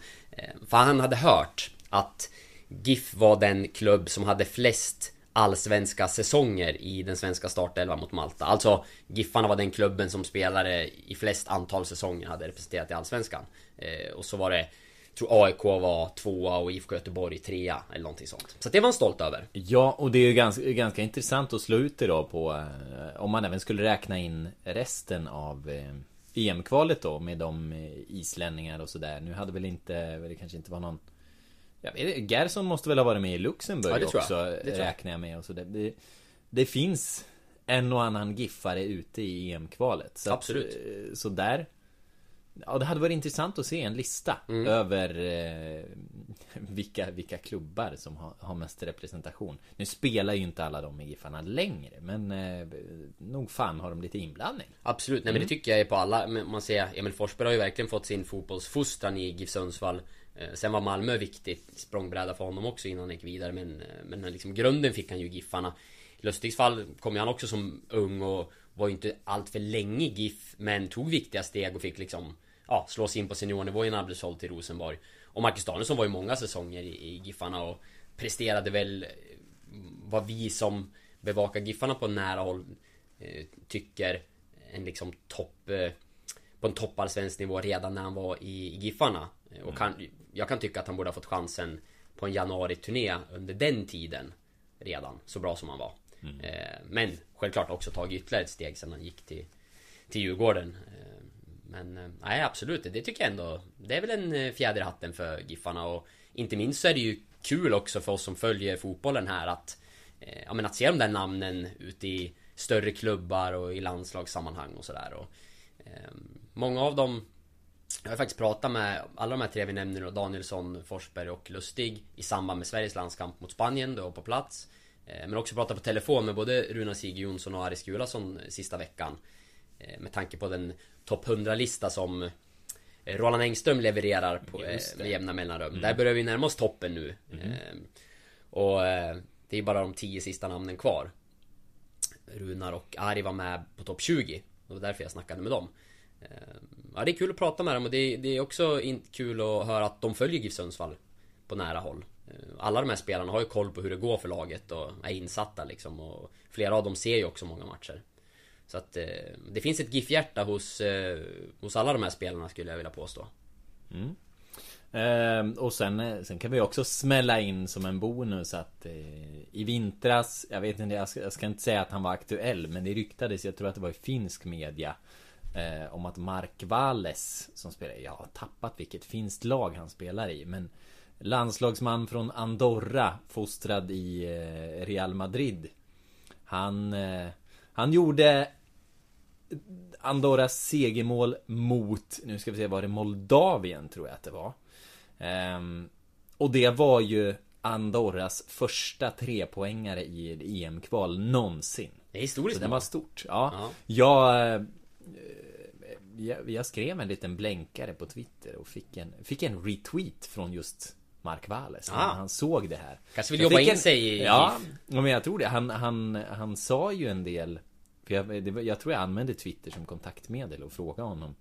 För 0.68 0.76
han 0.76 1.00
hade 1.00 1.16
hört 1.16 1.70
att 1.90 2.30
GIF 2.68 3.14
var 3.14 3.40
den 3.40 3.68
klubb 3.68 4.10
som 4.10 4.24
hade 4.24 4.44
flest 4.44 5.11
allsvenska 5.32 6.08
säsonger 6.08 6.82
i 6.82 7.02
den 7.02 7.16
svenska 7.16 7.48
startelvan 7.48 8.00
mot 8.00 8.12
Malta. 8.12 8.44
Alltså 8.44 8.84
Giffarna 9.06 9.48
var 9.48 9.56
den 9.56 9.70
klubben 9.70 10.10
som 10.10 10.24
spelare 10.24 10.88
i 11.06 11.14
flest 11.14 11.48
antal 11.48 11.86
säsonger 11.86 12.28
hade 12.28 12.48
representerat 12.48 12.90
i 12.90 12.94
allsvenskan. 12.94 13.44
Eh, 13.76 14.12
och 14.14 14.24
så 14.24 14.36
var 14.36 14.50
det 14.50 14.68
jag 15.14 15.28
tror 15.28 15.44
AIK 15.44 15.64
var 15.64 16.08
tvåa 16.08 16.56
och 16.56 16.72
IFK 16.72 16.94
Göteborg 16.94 17.38
trea 17.38 17.82
eller 17.92 18.02
någonting 18.02 18.26
sånt. 18.26 18.56
Så 18.58 18.68
det 18.68 18.80
var 18.80 18.86
han 18.86 18.92
stolt 18.92 19.20
över. 19.20 19.48
Ja, 19.52 19.92
och 19.98 20.10
det 20.10 20.18
är 20.18 20.26
ju 20.26 20.32
ganska, 20.32 20.62
ganska 20.62 21.02
intressant 21.02 21.52
att 21.52 21.60
slå 21.60 21.76
ut 21.76 21.98
det 21.98 22.06
då 22.06 22.24
på 22.24 22.52
eh, 22.52 23.22
om 23.22 23.30
man 23.30 23.44
även 23.44 23.60
skulle 23.60 23.82
räkna 23.82 24.18
in 24.18 24.48
resten 24.64 25.28
av 25.28 25.70
eh, 25.70 25.94
EM-kvalet 26.34 27.02
då 27.02 27.18
med 27.18 27.38
de 27.38 27.72
eh, 27.72 27.92
islänningar 28.08 28.78
och 28.78 28.88
sådär. 28.88 29.20
Nu 29.20 29.32
hade 29.32 29.52
väl 29.52 29.64
inte, 29.64 30.18
det 30.18 30.34
kanske 30.34 30.56
inte 30.56 30.70
var 30.70 30.80
någon 30.80 30.98
jag 31.82 31.92
vet, 31.92 32.30
Gerson 32.30 32.64
måste 32.64 32.88
väl 32.88 32.98
ha 32.98 33.04
varit 33.04 33.22
med 33.22 33.34
i 33.34 33.38
Luxemburg 33.38 34.02
ja, 34.02 34.06
också, 34.06 34.34
jag. 34.64 34.78
räknar 34.78 35.10
jag 35.10 35.20
med. 35.20 35.38
Och 35.38 35.44
så 35.44 35.52
det, 35.52 35.92
det, 36.50 36.66
finns 36.66 37.24
en 37.66 37.92
och 37.92 38.02
annan 38.02 38.34
giffare 38.34 38.84
ute 38.84 39.22
i 39.22 39.52
EM-kvalet. 39.52 40.18
Så 40.18 40.32
Absolut. 40.32 40.66
Att, 40.66 41.08
eh, 41.08 41.14
så 41.14 41.28
där 41.28 41.66
Ja, 42.66 42.78
det 42.78 42.84
hade 42.84 43.00
varit 43.00 43.12
intressant 43.12 43.58
att 43.58 43.66
se 43.66 43.82
en 43.82 43.94
lista 43.94 44.38
mm. 44.48 44.66
över 44.66 45.08
eh, 45.18 45.84
vilka, 46.68 47.10
vilka 47.10 47.38
klubbar 47.38 47.94
som 47.96 48.16
har, 48.16 48.34
har 48.38 48.54
mest 48.54 48.82
representation. 48.82 49.58
Nu 49.76 49.86
spelar 49.86 50.34
ju 50.34 50.42
inte 50.42 50.64
alla 50.64 50.80
de 50.80 51.00
i 51.00 51.08
Giffarna 51.08 51.40
längre, 51.40 52.00
men 52.00 52.30
eh, 52.30 52.66
nog 53.18 53.50
fan 53.50 53.80
har 53.80 53.90
de 53.90 54.02
lite 54.02 54.18
inblandning. 54.18 54.68
Absolut, 54.82 55.24
nej 55.24 55.30
mm. 55.30 55.40
men 55.40 55.48
det 55.48 55.54
mm. 55.54 55.60
tycker 55.60 55.70
jag 55.70 55.80
är 55.80 55.84
på 55.84 55.96
alla. 55.96 56.26
Man 56.26 56.62
ser, 56.62 56.88
Emil 56.94 57.12
Forsberg 57.12 57.46
har 57.46 57.52
ju 57.52 57.58
verkligen 57.58 57.88
fått 57.88 58.06
sin 58.06 58.24
fotbollsfostran 58.24 59.16
i 59.16 59.30
GIF 59.30 59.50
Sundsvall. 59.50 60.02
Eh, 60.34 60.52
sen 60.54 60.72
var 60.72 60.80
Malmö 60.80 61.18
viktigt 61.18 61.78
språngbräda 61.78 62.34
för 62.34 62.44
honom 62.44 62.66
också 62.66 62.88
innan 62.88 63.00
han 63.00 63.10
gick 63.10 63.24
vidare 63.24 63.52
men, 63.52 63.80
eh, 63.80 64.04
men 64.04 64.32
liksom 64.32 64.54
grunden 64.54 64.92
fick 64.92 65.10
han 65.10 65.20
ju 65.20 65.28
Giffarna. 65.28 65.74
I 66.18 66.26
Lustigs 66.26 66.56
fall 66.56 66.86
kom 67.00 67.14
ju 67.14 67.18
han 67.18 67.28
också 67.28 67.46
som 67.46 67.82
ung 67.88 68.22
och 68.22 68.52
var 68.74 68.88
ju 68.88 68.94
inte 68.94 69.16
allt 69.24 69.48
för 69.48 69.58
länge 69.58 70.06
i 70.06 70.08
GIF 70.08 70.54
Men 70.58 70.88
tog 70.88 71.10
viktiga 71.10 71.42
steg 71.42 71.76
och 71.76 71.82
fick 71.82 71.98
liksom 71.98 72.36
Ja, 72.66 72.86
slå 72.88 73.08
sig 73.08 73.20
in 73.20 73.28
på 73.28 73.34
seniornivå 73.34 73.84
innan 73.84 73.96
han 73.96 74.06
blev 74.06 74.14
såld 74.14 74.40
till 74.40 74.48
Rosenborg. 74.48 74.98
Och 75.24 75.42
Marcus 75.42 75.64
Danielsson 75.64 75.96
var 75.96 76.04
ju 76.04 76.10
många 76.10 76.36
säsonger 76.36 76.82
i, 76.82 77.08
i 77.08 77.16
Giffarna 77.24 77.62
och 77.62 77.82
Presterade 78.16 78.70
väl 78.70 79.02
eh, 79.02 79.08
Vad 80.04 80.26
vi 80.26 80.50
som 80.50 80.92
bevakar 81.20 81.60
Giffarna 81.60 81.94
på 81.94 82.08
nära 82.08 82.40
håll 82.40 82.64
eh, 83.18 83.44
Tycker 83.68 84.22
En 84.72 84.84
liksom 84.84 85.12
topp 85.28 85.68
eh, 85.68 85.90
på 86.62 86.68
en 86.68 86.74
toppallsvensk 86.74 87.38
nivå 87.38 87.60
redan 87.60 87.94
när 87.94 88.02
han 88.02 88.14
var 88.14 88.42
i, 88.42 88.76
Giffarna 88.76 89.28
och 89.64 89.76
kan, 89.76 89.94
jag 90.32 90.48
kan 90.48 90.58
tycka 90.58 90.80
att 90.80 90.86
han 90.86 90.96
borde 90.96 91.08
ha 91.08 91.14
fått 91.14 91.26
chansen 91.26 91.80
på 92.16 92.26
en 92.26 92.32
januari-turné 92.32 93.16
under 93.32 93.54
den 93.54 93.86
tiden 93.86 94.32
redan, 94.78 95.20
så 95.26 95.40
bra 95.40 95.56
som 95.56 95.68
han 95.68 95.78
var. 95.78 95.92
Mm. 96.22 96.40
Eh, 96.40 96.78
men 96.90 97.18
självklart 97.34 97.70
också 97.70 97.90
tagit 97.90 98.22
ytterligare 98.22 98.44
ett 98.44 98.50
steg 98.50 98.78
sen 98.78 98.92
han 98.92 99.02
gick 99.02 99.22
till, 99.22 99.44
till 100.08 100.20
Djurgården. 100.20 100.76
Eh, 100.86 101.24
men 101.66 101.98
eh, 101.98 102.10
nej, 102.20 102.42
absolut, 102.42 102.82
det 102.82 103.02
tycker 103.02 103.22
jag 103.22 103.30
ändå. 103.30 103.60
Det 103.76 103.96
är 103.96 104.00
väl 104.00 104.34
en 104.34 104.52
fjäder 104.52 104.80
i 104.80 104.84
hatten 104.84 105.12
för 105.12 105.40
Giffarna 105.46 105.86
och 105.86 106.06
inte 106.32 106.56
minst 106.56 106.80
så 106.80 106.88
är 106.88 106.94
det 106.94 107.00
ju 107.00 107.20
kul 107.42 107.74
också 107.74 108.00
för 108.00 108.12
oss 108.12 108.22
som 108.22 108.36
följer 108.36 108.76
fotbollen 108.76 109.28
här 109.28 109.46
att 109.46 109.78
Ja 110.46 110.54
men 110.54 110.66
att 110.66 110.74
se 110.74 110.86
de 110.86 110.98
där 110.98 111.08
namnen 111.08 111.68
ute 111.78 112.08
i 112.08 112.32
större 112.54 112.90
klubbar 112.90 113.52
och 113.52 113.74
i 113.74 113.80
landslagssammanhang 113.80 114.74
och 114.74 114.84
sådär 114.84 115.14
och 115.14 115.26
Många 116.52 116.80
av 116.80 116.96
dem 116.96 117.26
jag 118.02 118.10
har 118.10 118.16
faktiskt 118.16 118.38
pratat 118.38 118.70
med 118.70 119.02
alla 119.14 119.30
de 119.30 119.40
här 119.40 119.48
tre 119.48 119.64
vi 119.64 119.72
nämner 119.72 120.10
Danielsson, 120.10 120.84
Forsberg 120.84 121.30
och 121.30 121.50
Lustig 121.50 122.04
i 122.16 122.22
samband 122.22 122.58
med 122.58 122.66
Sveriges 122.66 122.94
landskamp 122.94 123.40
mot 123.40 123.52
Spanien 123.52 123.94
då 123.94 124.12
på 124.12 124.22
plats. 124.22 124.68
Eh, 125.06 125.28
men 125.28 125.36
också 125.36 125.54
pratat 125.54 125.76
på 125.76 125.82
telefon 125.82 126.26
med 126.26 126.34
både 126.34 126.62
Runa 126.62 126.94
Sig 126.94 127.20
Jonsson 127.20 127.54
och 127.54 127.64
Aris 127.66 127.82
Gulason 127.82 128.40
sista 128.48 128.76
veckan. 128.76 129.18
Eh, 129.78 130.00
med 130.00 130.12
tanke 130.12 130.36
på 130.36 130.48
den 130.48 130.72
topp 131.04 131.26
100-lista 131.26 131.90
som 131.90 132.22
eh, 133.04 133.16
Roland 133.16 133.42
Engström 133.42 133.80
levererar 133.80 134.38
på, 134.38 134.58
med 134.98 135.10
jämna 135.10 135.32
mellanrum. 135.32 135.68
Mm. 135.68 135.80
Där 135.80 135.94
börjar 135.94 136.14
vi 136.14 136.22
närma 136.22 136.46
oss 136.46 136.56
toppen 136.56 136.94
nu. 136.94 137.16
Mm. 137.32 137.86
Och 138.50 138.80
det 139.48 139.58
är 139.58 139.62
bara 139.62 139.80
de 139.80 139.94
tio 139.94 140.20
sista 140.20 140.48
namnen 140.48 140.76
kvar. 140.76 141.10
Runar 142.26 142.72
och 142.72 142.94
Ari 142.98 143.22
var 143.22 143.32
med 143.32 143.64
på 143.76 143.84
topp 143.84 144.00
20. 144.00 144.42
Det 144.72 144.80
var 144.80 144.88
därför 144.88 145.02
jag 145.02 145.10
snackade 145.12 145.42
med 145.42 145.50
dem. 145.50 145.68
Eh, 146.20 146.28
ja, 146.94 147.04
det 147.04 147.10
är 147.10 147.16
kul 147.16 147.30
att 147.30 147.36
prata 147.36 147.62
med 147.62 147.74
dem 147.76 147.84
och 147.84 147.90
det 147.90 147.96
är, 147.96 148.18
det 148.18 148.36
är 148.36 148.40
också 148.40 148.80
kul 149.12 149.40
att 149.40 149.66
höra 149.66 149.86
att 149.86 150.00
de 150.00 150.14
följer 150.14 150.40
GIF 150.40 150.52
Sundsvall 150.52 150.96
på 151.48 151.54
nära 151.54 151.78
håll. 151.80 152.04
Eh, 152.28 152.34
alla 152.58 152.80
de 152.80 152.88
här 152.88 152.96
spelarna 152.96 153.32
har 153.32 153.40
ju 153.40 153.46
koll 153.46 153.70
på 153.70 153.80
hur 153.80 153.90
det 153.90 153.96
går 153.96 154.18
för 154.18 154.28
laget 154.28 154.72
och 154.72 154.90
är 155.02 155.10
insatta 155.10 155.64
liksom 155.64 156.00
och 156.00 156.32
flera 156.50 156.76
av 156.76 156.84
dem 156.84 156.96
ser 156.96 157.16
ju 157.16 157.24
också 157.24 157.46
många 157.46 157.66
matcher. 157.66 158.02
Så 158.66 158.78
att 158.78 158.96
eh, 158.96 159.06
det 159.52 159.60
finns 159.60 159.80
ett 159.80 159.94
GIF-hjärta 159.94 160.44
hos, 160.44 160.82
hos 161.60 161.76
alla 161.76 161.92
de 161.92 162.02
här 162.02 162.10
spelarna 162.10 162.48
skulle 162.48 162.70
jag 162.70 162.76
vilja 162.76 162.90
påstå. 162.90 163.26
Mm. 163.94 164.16
Eh, 164.92 165.48
och 165.58 165.72
sen, 165.72 166.00
eh, 166.00 166.22
sen 166.22 166.38
kan 166.38 166.50
vi 166.50 166.60
också 166.60 166.84
smälla 166.84 167.40
in 167.40 167.68
som 167.68 167.84
en 167.84 168.00
bonus 168.00 168.54
att 168.54 168.86
eh, 168.86 169.52
i 169.52 169.64
vintras, 169.64 170.46
jag 170.50 170.60
vet 170.60 170.80
inte, 170.80 170.94
jag 170.94 171.08
ska, 171.08 171.20
jag 171.20 171.32
ska, 171.32 171.46
inte 171.46 171.62
säga 171.62 171.80
att 171.80 171.90
han 171.90 172.02
var 172.02 172.12
aktuell, 172.12 172.68
men 172.68 172.84
det 172.84 172.94
ryktades, 172.94 173.44
jag 173.44 173.56
tror 173.56 173.68
att 173.68 173.74
det 173.74 173.80
var 173.80 173.90
i 173.90 173.92
finsk 173.92 174.44
media 174.44 174.96
eh, 175.54 175.94
Om 175.94 176.06
att 176.06 176.16
Mark 176.16 176.62
Valles 176.62 177.50
Som 177.54 177.72
spelar, 177.72 177.94
jag 177.94 178.12
har 178.12 178.26
tappat 178.32 178.72
vilket 178.76 179.04
finskt 179.04 179.44
lag 179.44 179.76
han 179.76 179.90
spelar 179.90 180.30
i 180.30 180.44
men 180.44 180.70
Landslagsman 181.18 182.06
från 182.06 182.30
Andorra 182.30 183.18
Fostrad 183.28 183.90
i 183.90 184.24
eh, 184.24 184.86
Real 184.86 185.14
Madrid 185.14 185.68
Han 186.44 186.92
eh, 186.92 187.28
Han 187.72 187.92
gjorde 187.92 188.48
Andorras 190.00 190.60
segermål 190.60 191.36
mot, 191.46 192.20
nu 192.24 192.38
ska 192.38 192.50
vi 192.50 192.56
se, 192.56 192.66
var 192.66 192.82
det 192.82 192.88
Moldavien 192.88 193.88
tror 193.88 194.06
jag 194.06 194.14
att 194.14 194.22
det 194.22 194.30
var. 194.30 194.52
Um, 195.56 195.88
och 196.36 196.50
det 196.50 196.70
var 196.70 197.00
ju 197.00 197.34
Andorras 197.60 198.44
första 198.48 199.10
trepoängare 199.10 200.04
i 200.04 200.64
EM-kval 200.64 201.18
någonsin. 201.18 201.90
Det 202.12 202.18
är 202.18 202.22
historiskt. 202.22 202.58
Så 202.58 202.64
det 202.64 202.70
var 202.70 202.80
stort. 202.80 203.24
Ja. 203.28 203.52
ja. 203.54 203.70
Jag, 203.86 204.54
eh, 204.54 204.62
jag, 206.16 206.50
jag 206.50 206.66
skrev 206.66 207.00
en 207.00 207.08
liten 207.08 207.36
blänkare 207.36 207.94
på 207.94 208.06
Twitter 208.06 208.56
och 208.56 208.68
fick 208.68 208.96
en, 208.96 209.14
fick 209.24 209.42
en 209.42 209.64
retweet 209.64 210.26
från 210.26 210.52
just 210.52 210.96
Mark 211.22 211.48
Wallace. 211.48 211.92
Ah. 211.92 211.96
Han, 211.96 212.16
han, 212.16 212.28
såg 212.28 212.68
det 212.68 212.76
här. 212.76 213.00
Kanske 213.14 213.32
vill 213.32 213.40
jobba 213.40 213.60
in 213.60 213.70
en, 213.70 213.78
sig 213.78 214.08
i... 214.08 214.22
Ja, 214.22 214.56
men 214.86 215.06
jag 215.06 215.24
tror 215.24 215.38
det. 215.38 215.48
Han, 215.48 215.70
han, 215.70 216.14
han 216.30 216.56
sa 216.56 216.92
ju 216.92 217.08
en 217.08 217.24
del 217.24 217.60
för 218.04 218.14
jag, 218.14 218.44
det, 218.44 218.62
jag 218.62 218.80
tror 218.80 218.92
jag 218.92 219.02
använde 219.02 219.34
Twitter 219.34 219.70
som 219.70 219.86
kontaktmedel 219.86 220.62
och 220.62 220.72
frågade 220.72 221.08
honom 221.08 221.34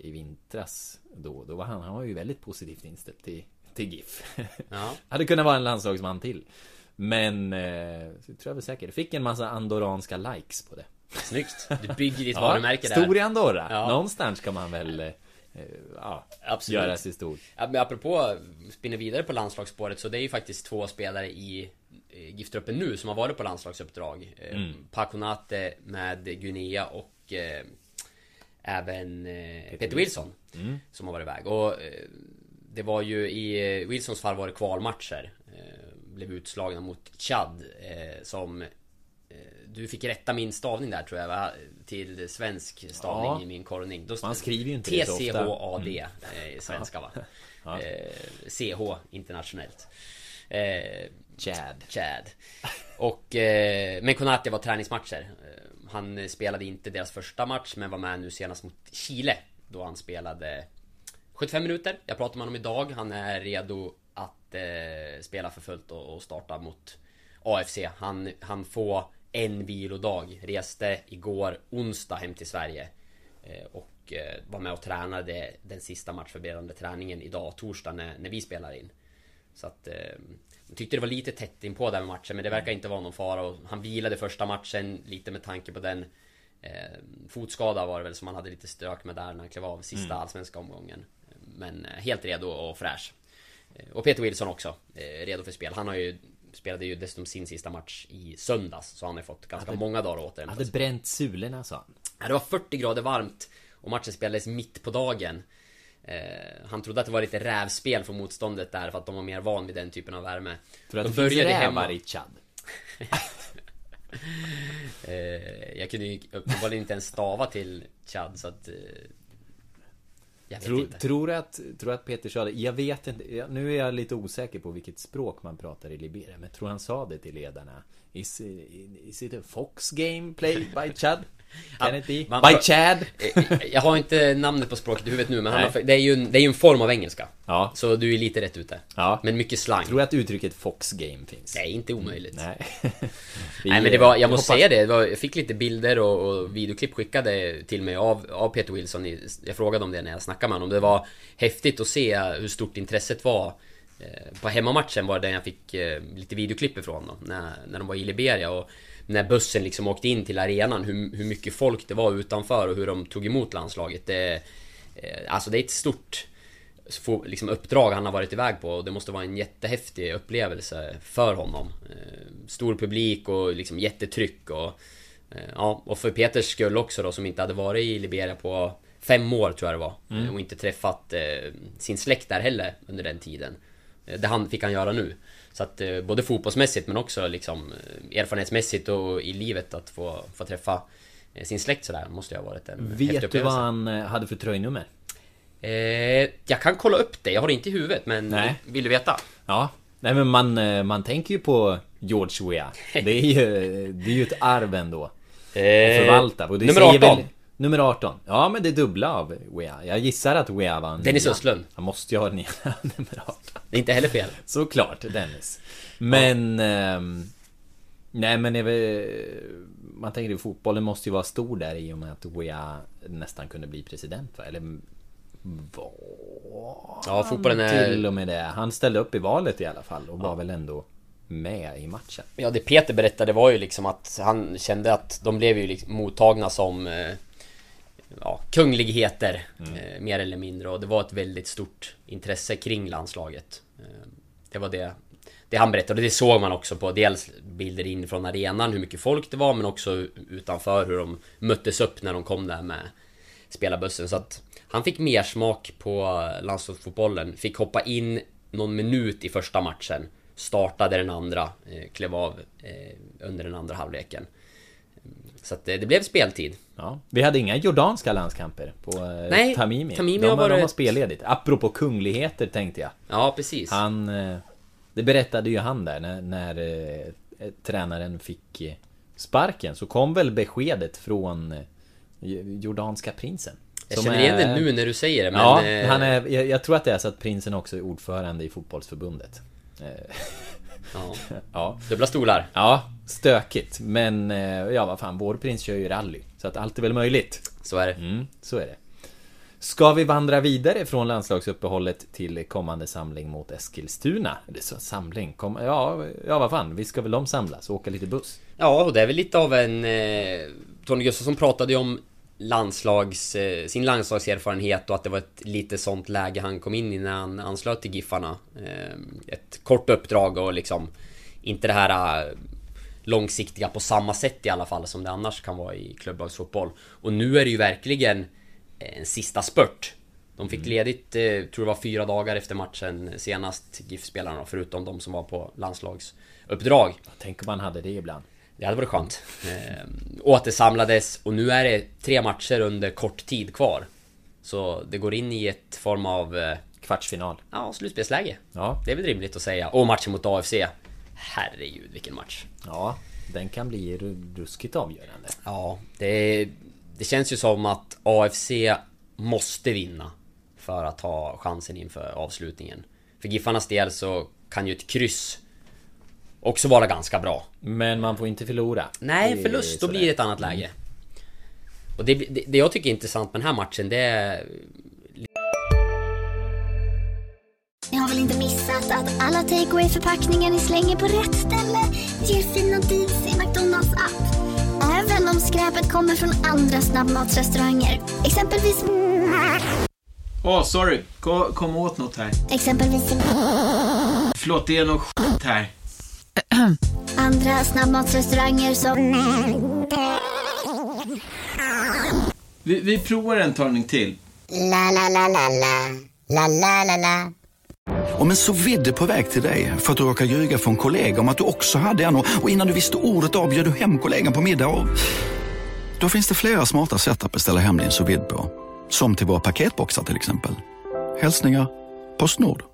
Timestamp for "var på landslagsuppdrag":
335.12-336.94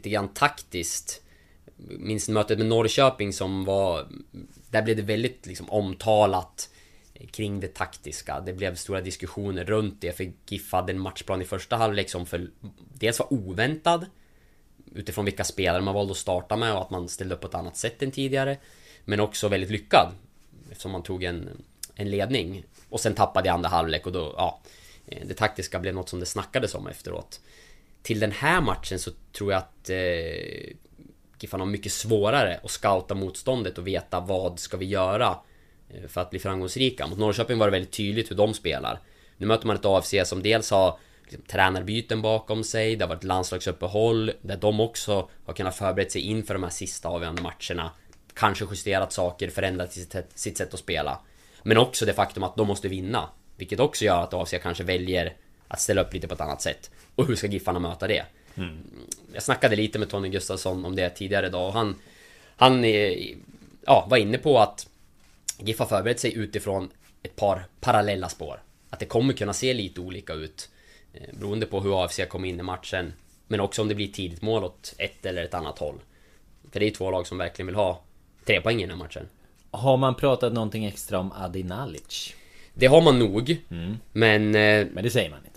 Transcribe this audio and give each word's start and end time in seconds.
Lite 0.00 0.10
grann 0.10 0.28
taktiskt. 0.28 1.22
Minns 1.76 2.28
mötet 2.28 2.58
med 2.58 2.66
Norrköping 2.66 3.32
som 3.32 3.64
var... 3.64 4.08
Där 4.70 4.82
blev 4.82 4.96
det 4.96 5.02
väldigt 5.02 5.46
liksom 5.46 5.70
omtalat 5.70 6.70
kring 7.30 7.60
det 7.60 7.74
taktiska. 7.74 8.40
Det 8.40 8.52
blev 8.52 8.74
stora 8.74 9.00
diskussioner 9.00 9.64
runt 9.64 10.00
det 10.00 10.12
för 10.12 10.32
GIF 10.46 10.72
hade 10.72 10.92
en 10.92 11.00
matchplan 11.00 11.42
i 11.42 11.44
första 11.44 11.76
halvlek 11.76 12.10
som 12.10 12.26
för 12.26 12.50
dels 12.94 13.18
var 13.18 13.32
oväntad 13.32 14.06
utifrån 14.94 15.24
vilka 15.24 15.44
spelare 15.44 15.82
man 15.82 15.94
valde 15.94 16.10
att 16.10 16.16
starta 16.16 16.56
med 16.56 16.74
och 16.74 16.80
att 16.80 16.90
man 16.90 17.08
ställde 17.08 17.34
upp 17.34 17.40
på 17.40 17.46
ett 17.46 17.54
annat 17.54 17.76
sätt 17.76 18.02
än 18.02 18.10
tidigare. 18.10 18.58
Men 19.04 19.20
också 19.20 19.48
väldigt 19.48 19.70
lyckad 19.70 20.12
eftersom 20.70 20.92
man 20.92 21.02
tog 21.02 21.24
en, 21.24 21.48
en 21.94 22.10
ledning 22.10 22.64
och 22.88 23.00
sen 23.00 23.14
tappade 23.14 23.46
i 23.46 23.50
andra 23.50 23.68
halvlek 23.68 24.06
och 24.06 24.12
då, 24.12 24.34
ja, 24.36 24.60
eh, 25.06 25.26
det 25.26 25.34
taktiska 25.34 25.80
blev 25.80 25.94
något 25.94 26.08
som 26.08 26.20
det 26.20 26.26
snackades 26.26 26.74
om 26.74 26.86
efteråt. 26.86 27.40
Till 28.02 28.20
den 28.20 28.32
här 28.32 28.60
matchen 28.60 28.98
så 28.98 29.10
tror 29.32 29.52
jag 29.52 29.58
att 29.58 29.90
eh, 29.90 29.96
Giffan 31.40 31.60
har 31.60 31.66
mycket 31.66 31.92
svårare 31.92 32.60
att 32.64 32.70
scouta 32.70 33.14
motståndet 33.14 33.78
och 33.78 33.86
veta 33.86 34.20
vad 34.20 34.58
ska 34.58 34.76
vi 34.76 34.86
göra 34.86 35.38
eh, 35.88 36.08
för 36.08 36.20
att 36.20 36.30
bli 36.30 36.38
framgångsrika. 36.38 37.06
Mot 37.06 37.18
Norrköping 37.18 37.58
var 37.58 37.66
det 37.66 37.70
väldigt 37.70 37.92
tydligt 37.92 38.30
hur 38.30 38.36
de 38.36 38.54
spelar. 38.54 39.00
Nu 39.36 39.46
möter 39.46 39.66
man 39.66 39.76
ett 39.76 39.84
AFC 39.84 40.14
som 40.24 40.42
dels 40.42 40.70
har 40.70 40.98
liksom, 41.22 41.42
tränarbyten 41.42 42.22
bakom 42.22 42.64
sig, 42.64 42.96
det 42.96 43.04
har 43.04 43.08
varit 43.08 43.24
landslagsuppehåll, 43.24 44.32
där 44.42 44.56
de 44.56 44.80
också 44.80 45.28
har 45.44 45.54
kunnat 45.54 45.76
förbereda 45.76 46.10
sig 46.10 46.22
inför 46.22 46.54
de 46.54 46.62
här 46.62 46.70
sista 46.70 47.08
avgörande 47.08 47.42
matcherna. 47.42 47.90
Kanske 48.34 48.64
justerat 48.70 49.12
saker, 49.12 49.50
förändrat 49.50 49.92
sitt, 49.92 50.16
sitt 50.34 50.58
sätt 50.58 50.74
att 50.74 50.80
spela. 50.80 51.20
Men 51.62 51.78
också 51.78 52.06
det 52.06 52.12
faktum 52.12 52.42
att 52.42 52.56
de 52.56 52.66
måste 52.66 52.88
vinna. 52.88 53.28
Vilket 53.56 53.80
också 53.80 54.04
gör 54.04 54.22
att 54.22 54.34
AFC 54.34 54.54
kanske 54.62 54.84
väljer 54.84 55.36
att 55.70 55.80
ställa 55.80 56.02
upp 56.02 56.14
lite 56.14 56.28
på 56.28 56.34
ett 56.34 56.40
annat 56.40 56.62
sätt. 56.62 56.90
Och 57.14 57.26
hur 57.26 57.36
ska 57.36 57.46
Giffarna 57.46 57.78
möta 57.78 58.06
det? 58.06 58.24
Mm. 58.54 58.78
Jag 59.32 59.42
snackade 59.42 59.76
lite 59.76 59.98
med 59.98 60.10
Tony 60.10 60.28
Gustafsson 60.28 60.84
om 60.84 60.96
det 60.96 61.10
tidigare 61.10 61.46
idag 61.46 61.66
och 61.66 61.72
han... 61.72 61.96
Han 62.56 62.84
ja, 63.86 64.06
var 64.10 64.16
inne 64.16 64.38
på 64.38 64.58
att 64.58 64.88
GIF 65.58 65.78
har 65.78 65.86
förberett 65.86 66.20
sig 66.20 66.34
utifrån 66.34 66.90
ett 67.22 67.36
par 67.36 67.64
parallella 67.80 68.28
spår. 68.28 68.62
Att 68.90 68.98
det 68.98 69.06
kommer 69.06 69.32
kunna 69.32 69.52
se 69.52 69.74
lite 69.74 70.00
olika 70.00 70.32
ut 70.32 70.68
eh, 71.14 71.38
beroende 71.38 71.66
på 71.66 71.80
hur 71.80 72.04
AFC 72.04 72.20
kommer 72.28 72.48
in 72.48 72.60
i 72.60 72.62
matchen. 72.62 73.12
Men 73.46 73.60
också 73.60 73.82
om 73.82 73.88
det 73.88 73.94
blir 73.94 74.08
tidigt 74.08 74.42
mål 74.42 74.64
åt 74.64 74.94
ett 74.98 75.26
eller 75.26 75.44
ett 75.44 75.54
annat 75.54 75.78
håll. 75.78 76.00
För 76.72 76.80
det 76.80 76.86
är 76.86 76.90
två 76.90 77.10
lag 77.10 77.26
som 77.26 77.38
verkligen 77.38 77.66
vill 77.66 77.76
ha 77.76 78.02
tre 78.44 78.60
poäng 78.60 78.78
i 78.78 78.80
den 78.80 78.90
här 78.90 78.96
matchen. 78.96 79.28
Har 79.70 79.96
man 79.96 80.14
pratat 80.14 80.52
någonting 80.52 80.84
extra 80.84 81.18
om 81.18 81.32
Adi 81.32 81.62
Nalic? 81.62 82.34
Det 82.74 82.86
har 82.86 83.00
man 83.00 83.18
nog. 83.18 83.56
Mm. 83.70 83.96
Men... 84.12 84.54
Eh, 84.54 84.86
men 84.92 85.04
det 85.04 85.10
säger 85.10 85.30
man 85.30 85.38
inte. 85.38 85.49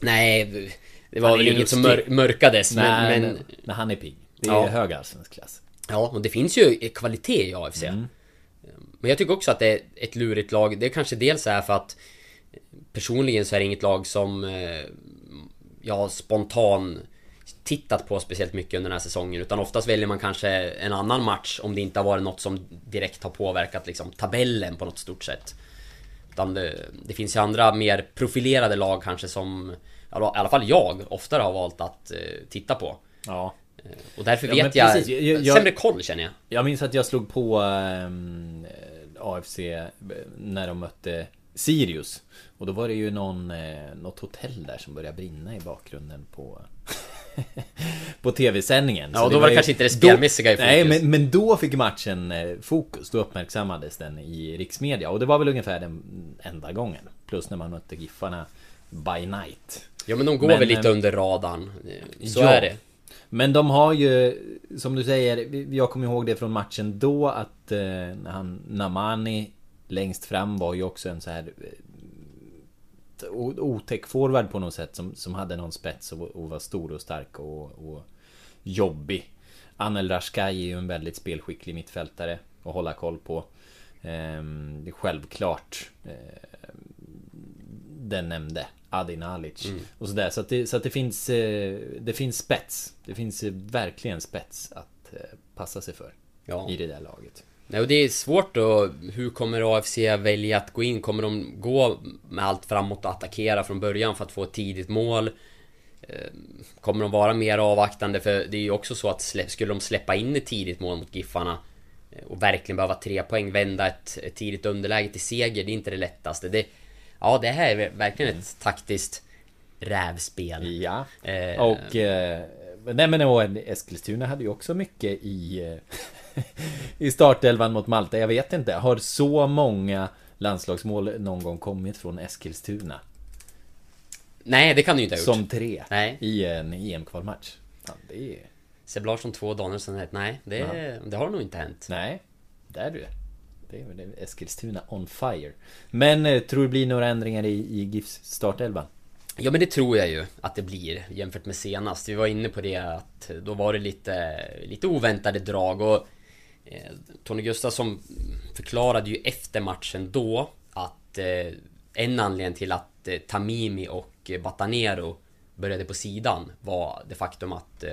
Nej, 0.00 0.70
det 1.10 1.20
var 1.20 1.36
väl 1.36 1.48
inget 1.48 1.68
som 1.68 1.82
mör 1.82 2.04
mörkades. 2.08 2.74
Nej, 2.74 3.20
men, 3.20 3.32
men, 3.32 3.44
men, 3.64 3.76
han 3.76 3.90
är 3.90 3.96
pigg. 3.96 4.16
Det 4.40 4.48
är 4.48 4.52
ja. 4.52 4.66
hög 4.66 4.92
allsvensk 4.92 5.32
klass. 5.32 5.60
Ja, 5.88 6.08
och 6.08 6.22
det 6.22 6.28
finns 6.28 6.58
ju 6.58 6.90
kvalitet 6.94 7.48
i 7.48 7.54
AFC. 7.54 7.82
Mm. 7.82 8.06
Men 9.00 9.08
jag 9.08 9.18
tycker 9.18 9.32
också 9.32 9.50
att 9.50 9.58
det 9.58 9.72
är 9.72 9.80
ett 9.96 10.16
lurigt 10.16 10.52
lag. 10.52 10.78
Det 10.80 10.88
kanske 10.88 11.16
dels 11.16 11.46
är 11.46 11.62
för 11.62 11.72
att 11.72 11.96
personligen 12.92 13.44
så 13.44 13.54
är 13.56 13.60
det 13.60 13.66
inget 13.66 13.82
lag 13.82 14.06
som 14.06 14.44
eh, 14.44 14.80
jag 15.82 15.96
har 15.96 16.08
spontan 16.08 17.00
tittat 17.64 18.08
på 18.08 18.20
speciellt 18.20 18.52
mycket 18.52 18.74
under 18.74 18.90
den 18.90 18.94
här 18.94 19.02
säsongen 19.02 19.40
utan 19.40 19.58
oftast 19.58 19.88
väljer 19.88 20.06
man 20.06 20.18
kanske 20.18 20.48
en 20.70 20.92
annan 20.92 21.22
match 21.22 21.60
om 21.62 21.74
det 21.74 21.80
inte 21.80 21.98
har 22.00 22.04
varit 22.04 22.22
något 22.22 22.40
som 22.40 22.66
direkt 22.70 23.22
har 23.22 23.30
påverkat 23.30 23.86
liksom 23.86 24.12
tabellen 24.12 24.76
på 24.76 24.84
något 24.84 24.98
stort 24.98 25.24
sätt. 25.24 25.54
Utan 26.34 26.54
det, 26.54 26.86
det 27.04 27.14
finns 27.14 27.36
ju 27.36 27.40
andra 27.40 27.74
mer 27.74 28.08
profilerade 28.14 28.76
lag 28.76 29.02
kanske 29.02 29.28
som 29.28 29.70
i 29.70 29.74
alla 30.10 30.48
fall 30.48 30.68
jag 30.68 31.02
oftare 31.08 31.42
har 31.42 31.52
valt 31.52 31.80
att 31.80 32.10
eh, 32.10 32.18
titta 32.48 32.74
på. 32.74 32.96
Ja. 33.26 33.54
Eh, 33.84 33.90
och 34.18 34.24
därför 34.24 34.46
ja, 34.46 34.64
vet 34.64 34.74
jag, 34.74 35.08
jag, 35.08 35.44
jag, 35.44 35.56
sämre 35.56 35.72
koll 35.72 36.02
känner 36.02 36.22
jag. 36.22 36.32
Jag 36.48 36.64
minns 36.64 36.82
att 36.82 36.94
jag 36.94 37.06
slog 37.06 37.28
på 37.28 37.62
ähm, 37.62 38.66
AFC 39.20 39.58
när 40.38 40.66
de 40.66 40.78
mötte 40.78 41.26
Sirius. 41.54 42.22
Och 42.58 42.66
då 42.66 42.72
var 42.72 42.88
det 42.88 42.94
ju 42.94 43.10
någon, 43.10 43.50
eh, 43.50 43.94
något 43.94 44.18
hotell 44.20 44.64
där 44.66 44.78
som 44.78 44.94
började 44.94 45.16
brinna 45.16 45.56
i 45.56 45.60
bakgrunden 45.60 46.26
på 46.32 46.60
på 48.22 48.32
tv-sändningen. 48.32 49.10
Ja, 49.14 49.24
och 49.24 49.30
då 49.30 49.38
var 49.38 49.48
det 49.48 49.54
kanske 49.54 49.72
inte 49.72 49.84
det 49.84 49.90
spelmässiga 49.90 50.52
i 50.52 50.56
fokus. 50.56 50.66
Nej, 50.66 50.84
men, 50.84 51.10
men 51.10 51.30
då 51.30 51.56
fick 51.56 51.74
matchen 51.74 52.32
eh, 52.32 52.56
fokus. 52.62 53.10
Då 53.10 53.18
uppmärksammades 53.18 53.96
den 53.96 54.18
i 54.18 54.56
riksmedia. 54.56 55.10
Och 55.10 55.20
det 55.20 55.26
var 55.26 55.38
väl 55.38 55.48
ungefär 55.48 55.80
den 55.80 56.02
enda 56.42 56.72
gången. 56.72 57.08
Plus 57.26 57.50
när 57.50 57.56
man 57.56 57.70
mötte 57.70 57.96
Giffarna 57.96 58.46
by 58.90 59.26
night. 59.26 59.88
Ja, 60.06 60.16
men 60.16 60.26
de 60.26 60.38
går 60.38 60.46
men, 60.46 60.58
väl 60.58 60.68
lite 60.68 60.88
under 60.88 61.12
radarn. 61.12 61.70
Så 62.24 62.40
ja, 62.40 62.48
är 62.48 62.60
det. 62.60 62.76
Men 63.28 63.52
de 63.52 63.70
har 63.70 63.92
ju, 63.92 64.38
som 64.78 64.94
du 64.94 65.04
säger, 65.04 65.64
jag 65.74 65.90
kommer 65.90 66.06
ihåg 66.06 66.26
det 66.26 66.36
från 66.36 66.50
matchen 66.50 66.98
då 66.98 67.28
att 67.28 67.72
eh, 67.72 67.80
han, 68.26 68.60
Namani 68.68 69.50
längst 69.88 70.24
fram 70.24 70.58
var 70.58 70.74
ju 70.74 70.82
också 70.82 71.08
en 71.08 71.20
så 71.20 71.30
här 71.30 71.44
otäck 73.30 74.06
forward 74.06 74.50
på 74.50 74.58
något 74.58 74.74
sätt 74.74 74.96
som, 74.96 75.14
som 75.14 75.34
hade 75.34 75.56
någon 75.56 75.72
spets 75.72 76.12
och, 76.12 76.20
och 76.20 76.48
var 76.48 76.58
stor 76.58 76.92
och 76.92 77.00
stark 77.00 77.38
och, 77.38 77.88
och 77.88 78.02
jobbig. 78.62 79.32
Anel 79.76 80.08
Rashkai 80.08 80.62
är 80.62 80.66
ju 80.66 80.78
en 80.78 80.86
väldigt 80.86 81.16
spelskicklig 81.16 81.74
mittfältare 81.74 82.38
att 82.62 82.74
hålla 82.74 82.92
koll 82.94 83.18
på. 83.18 83.44
Ehm, 84.02 84.92
självklart 84.92 85.90
eh, 86.04 86.60
den 88.00 88.28
nämnde 88.28 88.66
Adi 88.90 89.16
Nalic 89.16 89.66
mm. 89.66 89.80
och 89.98 90.08
sådär. 90.08 90.30
Så 90.30 90.40
att 90.40 90.48
det, 90.48 90.66
så 90.66 90.76
att 90.76 90.82
det 90.82 90.90
finns 90.90 91.30
eh, 91.30 91.78
Det 92.00 92.12
finns 92.12 92.38
spets. 92.38 92.94
Det 93.04 93.14
finns 93.14 93.42
eh, 93.42 93.52
verkligen 93.52 94.20
spets 94.20 94.72
att 94.72 95.12
eh, 95.12 95.38
passa 95.54 95.80
sig 95.80 95.94
för. 95.94 96.14
Ja. 96.44 96.70
I 96.70 96.76
det 96.76 96.86
där 96.86 97.00
laget. 97.00 97.44
Nej, 97.66 97.80
och 97.80 97.88
det 97.88 97.94
är 97.94 98.08
svårt 98.08 98.54
då. 98.54 98.90
Hur 99.12 99.30
kommer 99.30 99.76
AFC 99.76 99.98
välja 99.98 100.56
att 100.56 100.72
gå 100.72 100.82
in? 100.82 101.00
Kommer 101.00 101.22
de 101.22 101.54
gå 101.60 101.98
med 102.28 102.44
allt 102.44 102.66
framåt 102.66 103.04
och 103.04 103.10
attackera 103.10 103.64
från 103.64 103.80
början 103.80 104.16
för 104.16 104.24
att 104.24 104.32
få 104.32 104.42
ett 104.42 104.52
tidigt 104.52 104.88
mål? 104.88 105.30
Kommer 106.80 107.04
de 107.04 107.10
vara 107.10 107.34
mer 107.34 107.58
avvaktande? 107.58 108.20
För 108.20 108.46
det 108.50 108.56
är 108.56 108.62
ju 108.62 108.70
också 108.70 108.94
så 108.94 109.08
att 109.08 109.34
skulle 109.46 109.68
de 109.68 109.80
släppa 109.80 110.14
in 110.14 110.36
ett 110.36 110.46
tidigt 110.46 110.80
mål 110.80 110.98
mot 110.98 111.14
Giffarna 111.14 111.58
och 112.26 112.42
verkligen 112.42 112.76
behöva 112.76 112.94
tre 112.94 113.22
poäng, 113.22 113.52
vända 113.52 113.86
ett, 113.86 114.18
ett 114.22 114.34
tidigt 114.34 114.66
underläge 114.66 115.08
till 115.08 115.20
seger, 115.20 115.64
det 115.64 115.72
är 115.72 115.74
inte 115.74 115.90
det 115.90 115.96
lättaste. 115.96 116.48
Det, 116.48 116.66
Ja, 117.24 117.38
det 117.42 117.48
här 117.48 117.76
är 117.76 117.90
verkligen 117.90 118.38
ett 118.38 118.56
taktiskt 118.60 119.22
rävspel. 119.80 120.82
Ja, 120.82 121.06
eh, 121.22 121.60
och... 121.60 121.96
Eh, 121.96 122.42
nej 122.84 123.06
men 123.06 123.20
och 123.22 123.42
Eskilstuna 123.42 124.26
hade 124.26 124.42
ju 124.42 124.48
också 124.48 124.74
mycket 124.74 125.10
i... 125.22 125.78
I 126.98 127.10
startelvan 127.10 127.72
mot 127.72 127.86
Malta. 127.86 128.18
Jag 128.18 128.28
vet 128.28 128.52
inte. 128.52 128.72
Har 128.72 128.96
så 128.96 129.46
många 129.46 130.08
landslagsmål 130.38 131.20
någon 131.20 131.42
gång 131.42 131.58
kommit 131.58 131.96
från 131.96 132.18
Eskilstuna? 132.18 133.00
Nej, 134.44 134.74
det 134.74 134.82
kan 134.82 134.96
du 134.96 135.02
inte 135.02 135.14
ha 135.14 135.18
gjort. 135.20 135.36
Som 135.36 135.46
tre. 135.46 135.84
Nej. 135.90 136.16
I 136.20 136.44
en 136.44 136.72
EM-kvalmatch. 136.72 137.56
Ja, 137.86 137.92
det 138.08 138.32
är... 138.32 138.38
Seb 138.84 139.06
Larsson 139.06 139.32
två 139.32 139.54
dagar 139.54 139.78
sedan. 139.78 140.06
Nej, 140.10 140.40
det, 140.44 140.58
ja. 140.58 141.00
det 141.06 141.16
har 141.16 141.30
nog 141.30 141.42
inte 141.42 141.58
hänt. 141.58 141.86
Nej, 141.90 142.22
där 142.68 142.90
du. 142.90 143.06
Det 143.70 143.80
är 143.80 143.84
väl 143.84 144.14
Eskilstuna 144.18 144.82
on 144.88 145.06
fire. 145.06 145.52
Men 145.90 146.26
eh, 146.26 146.40
tror 146.40 146.60
du 146.60 146.66
det 146.66 146.70
blir 146.70 146.86
några 146.86 147.06
ändringar 147.06 147.44
i, 147.44 147.80
i 147.80 147.84
GIFs 147.84 148.20
startelva? 148.24 148.86
Ja 149.36 149.50
men 149.50 149.60
det 149.60 149.66
tror 149.66 149.96
jag 149.96 150.08
ju 150.08 150.24
att 150.40 150.54
det 150.54 150.62
blir 150.62 151.06
jämfört 151.10 151.46
med 151.46 151.56
senast. 151.56 152.08
Vi 152.08 152.14
var 152.14 152.26
inne 152.26 152.48
på 152.48 152.60
det 152.60 152.76
att 152.76 153.30
då 153.42 153.54
var 153.54 153.72
det 153.72 153.78
lite, 153.78 154.36
lite 154.62 154.86
oväntade 154.86 155.38
drag 155.38 155.80
och 155.80 156.06
Tony 157.24 157.42
Gustafsson 157.42 158.02
förklarade 158.54 159.10
ju 159.10 159.16
efter 159.16 159.60
matchen 159.60 160.10
då 160.12 160.50
att 160.72 161.18
eh, 161.18 161.52
en 161.94 162.20
anledning 162.20 162.56
till 162.56 162.72
att 162.72 163.08
eh, 163.08 163.18
Tamimi 163.18 163.88
och 163.88 164.30
Batanero 164.42 165.16
började 165.54 165.84
på 165.84 165.94
sidan 165.94 166.52
var 166.60 167.02
det 167.08 167.14
faktum 167.14 167.52
att 167.52 167.84
eh, 167.84 167.90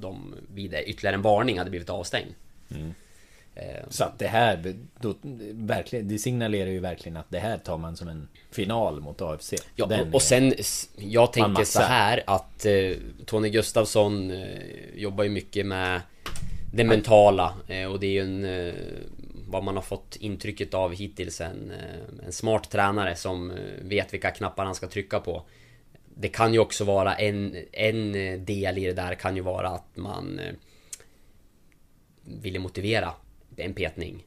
de 0.00 0.34
vid 0.54 0.74
ytterligare 0.74 1.14
en 1.14 1.22
varning 1.22 1.58
hade 1.58 1.70
blivit 1.70 1.90
avstängd. 1.90 2.34
Mm. 2.70 2.94
Eh, 3.54 3.88
så 3.88 4.04
att 4.04 4.18
det 4.18 4.26
här, 4.26 4.74
då, 5.00 5.14
verkligen, 5.52 6.08
det 6.08 6.18
signalerar 6.18 6.70
ju 6.70 6.80
verkligen 6.80 7.16
att 7.16 7.30
det 7.30 7.38
här 7.38 7.58
tar 7.58 7.78
man 7.78 7.96
som 7.96 8.08
en 8.08 8.28
final 8.50 9.00
mot 9.00 9.22
AFC. 9.22 9.54
Ja, 9.76 9.86
Den 9.86 10.14
och, 10.14 10.22
sen, 10.22 10.54
jag 10.96 11.32
tänker 11.32 11.64
så 11.64 11.82
här 11.82 12.22
att 12.26 12.66
eh, 12.66 12.92
Tony 13.26 13.50
Gustafsson 13.50 14.30
eh, 14.30 14.58
jobbar 14.94 15.24
ju 15.24 15.30
mycket 15.30 15.66
med 15.66 16.00
det 16.72 16.84
mentala 16.84 17.54
eh, 17.68 17.86
och 17.86 18.00
det 18.00 18.06
är 18.06 18.10
ju 18.10 18.20
en 18.20 18.44
eh, 18.44 18.74
vad 19.48 19.64
man 19.64 19.76
har 19.76 19.82
fått 19.82 20.16
intrycket 20.16 20.74
av 20.74 20.94
hittills 20.94 21.40
en, 21.40 21.70
eh, 21.70 22.26
en 22.26 22.32
smart 22.32 22.70
tränare 22.70 23.16
som 23.16 23.52
vet 23.82 24.14
vilka 24.14 24.30
knappar 24.30 24.64
han 24.64 24.74
ska 24.74 24.86
trycka 24.86 25.20
på. 25.20 25.42
Det 26.14 26.28
kan 26.28 26.52
ju 26.52 26.58
också 26.58 26.84
vara 26.84 27.14
en, 27.14 27.56
en 27.72 28.12
del 28.44 28.78
i 28.78 28.86
det 28.86 28.92
där 28.92 29.14
kan 29.14 29.36
ju 29.36 29.42
vara 29.42 29.68
att 29.68 29.96
man 29.96 30.40
ville 32.24 32.58
motivera 32.58 33.12
en 33.56 33.74
petning. 33.74 34.26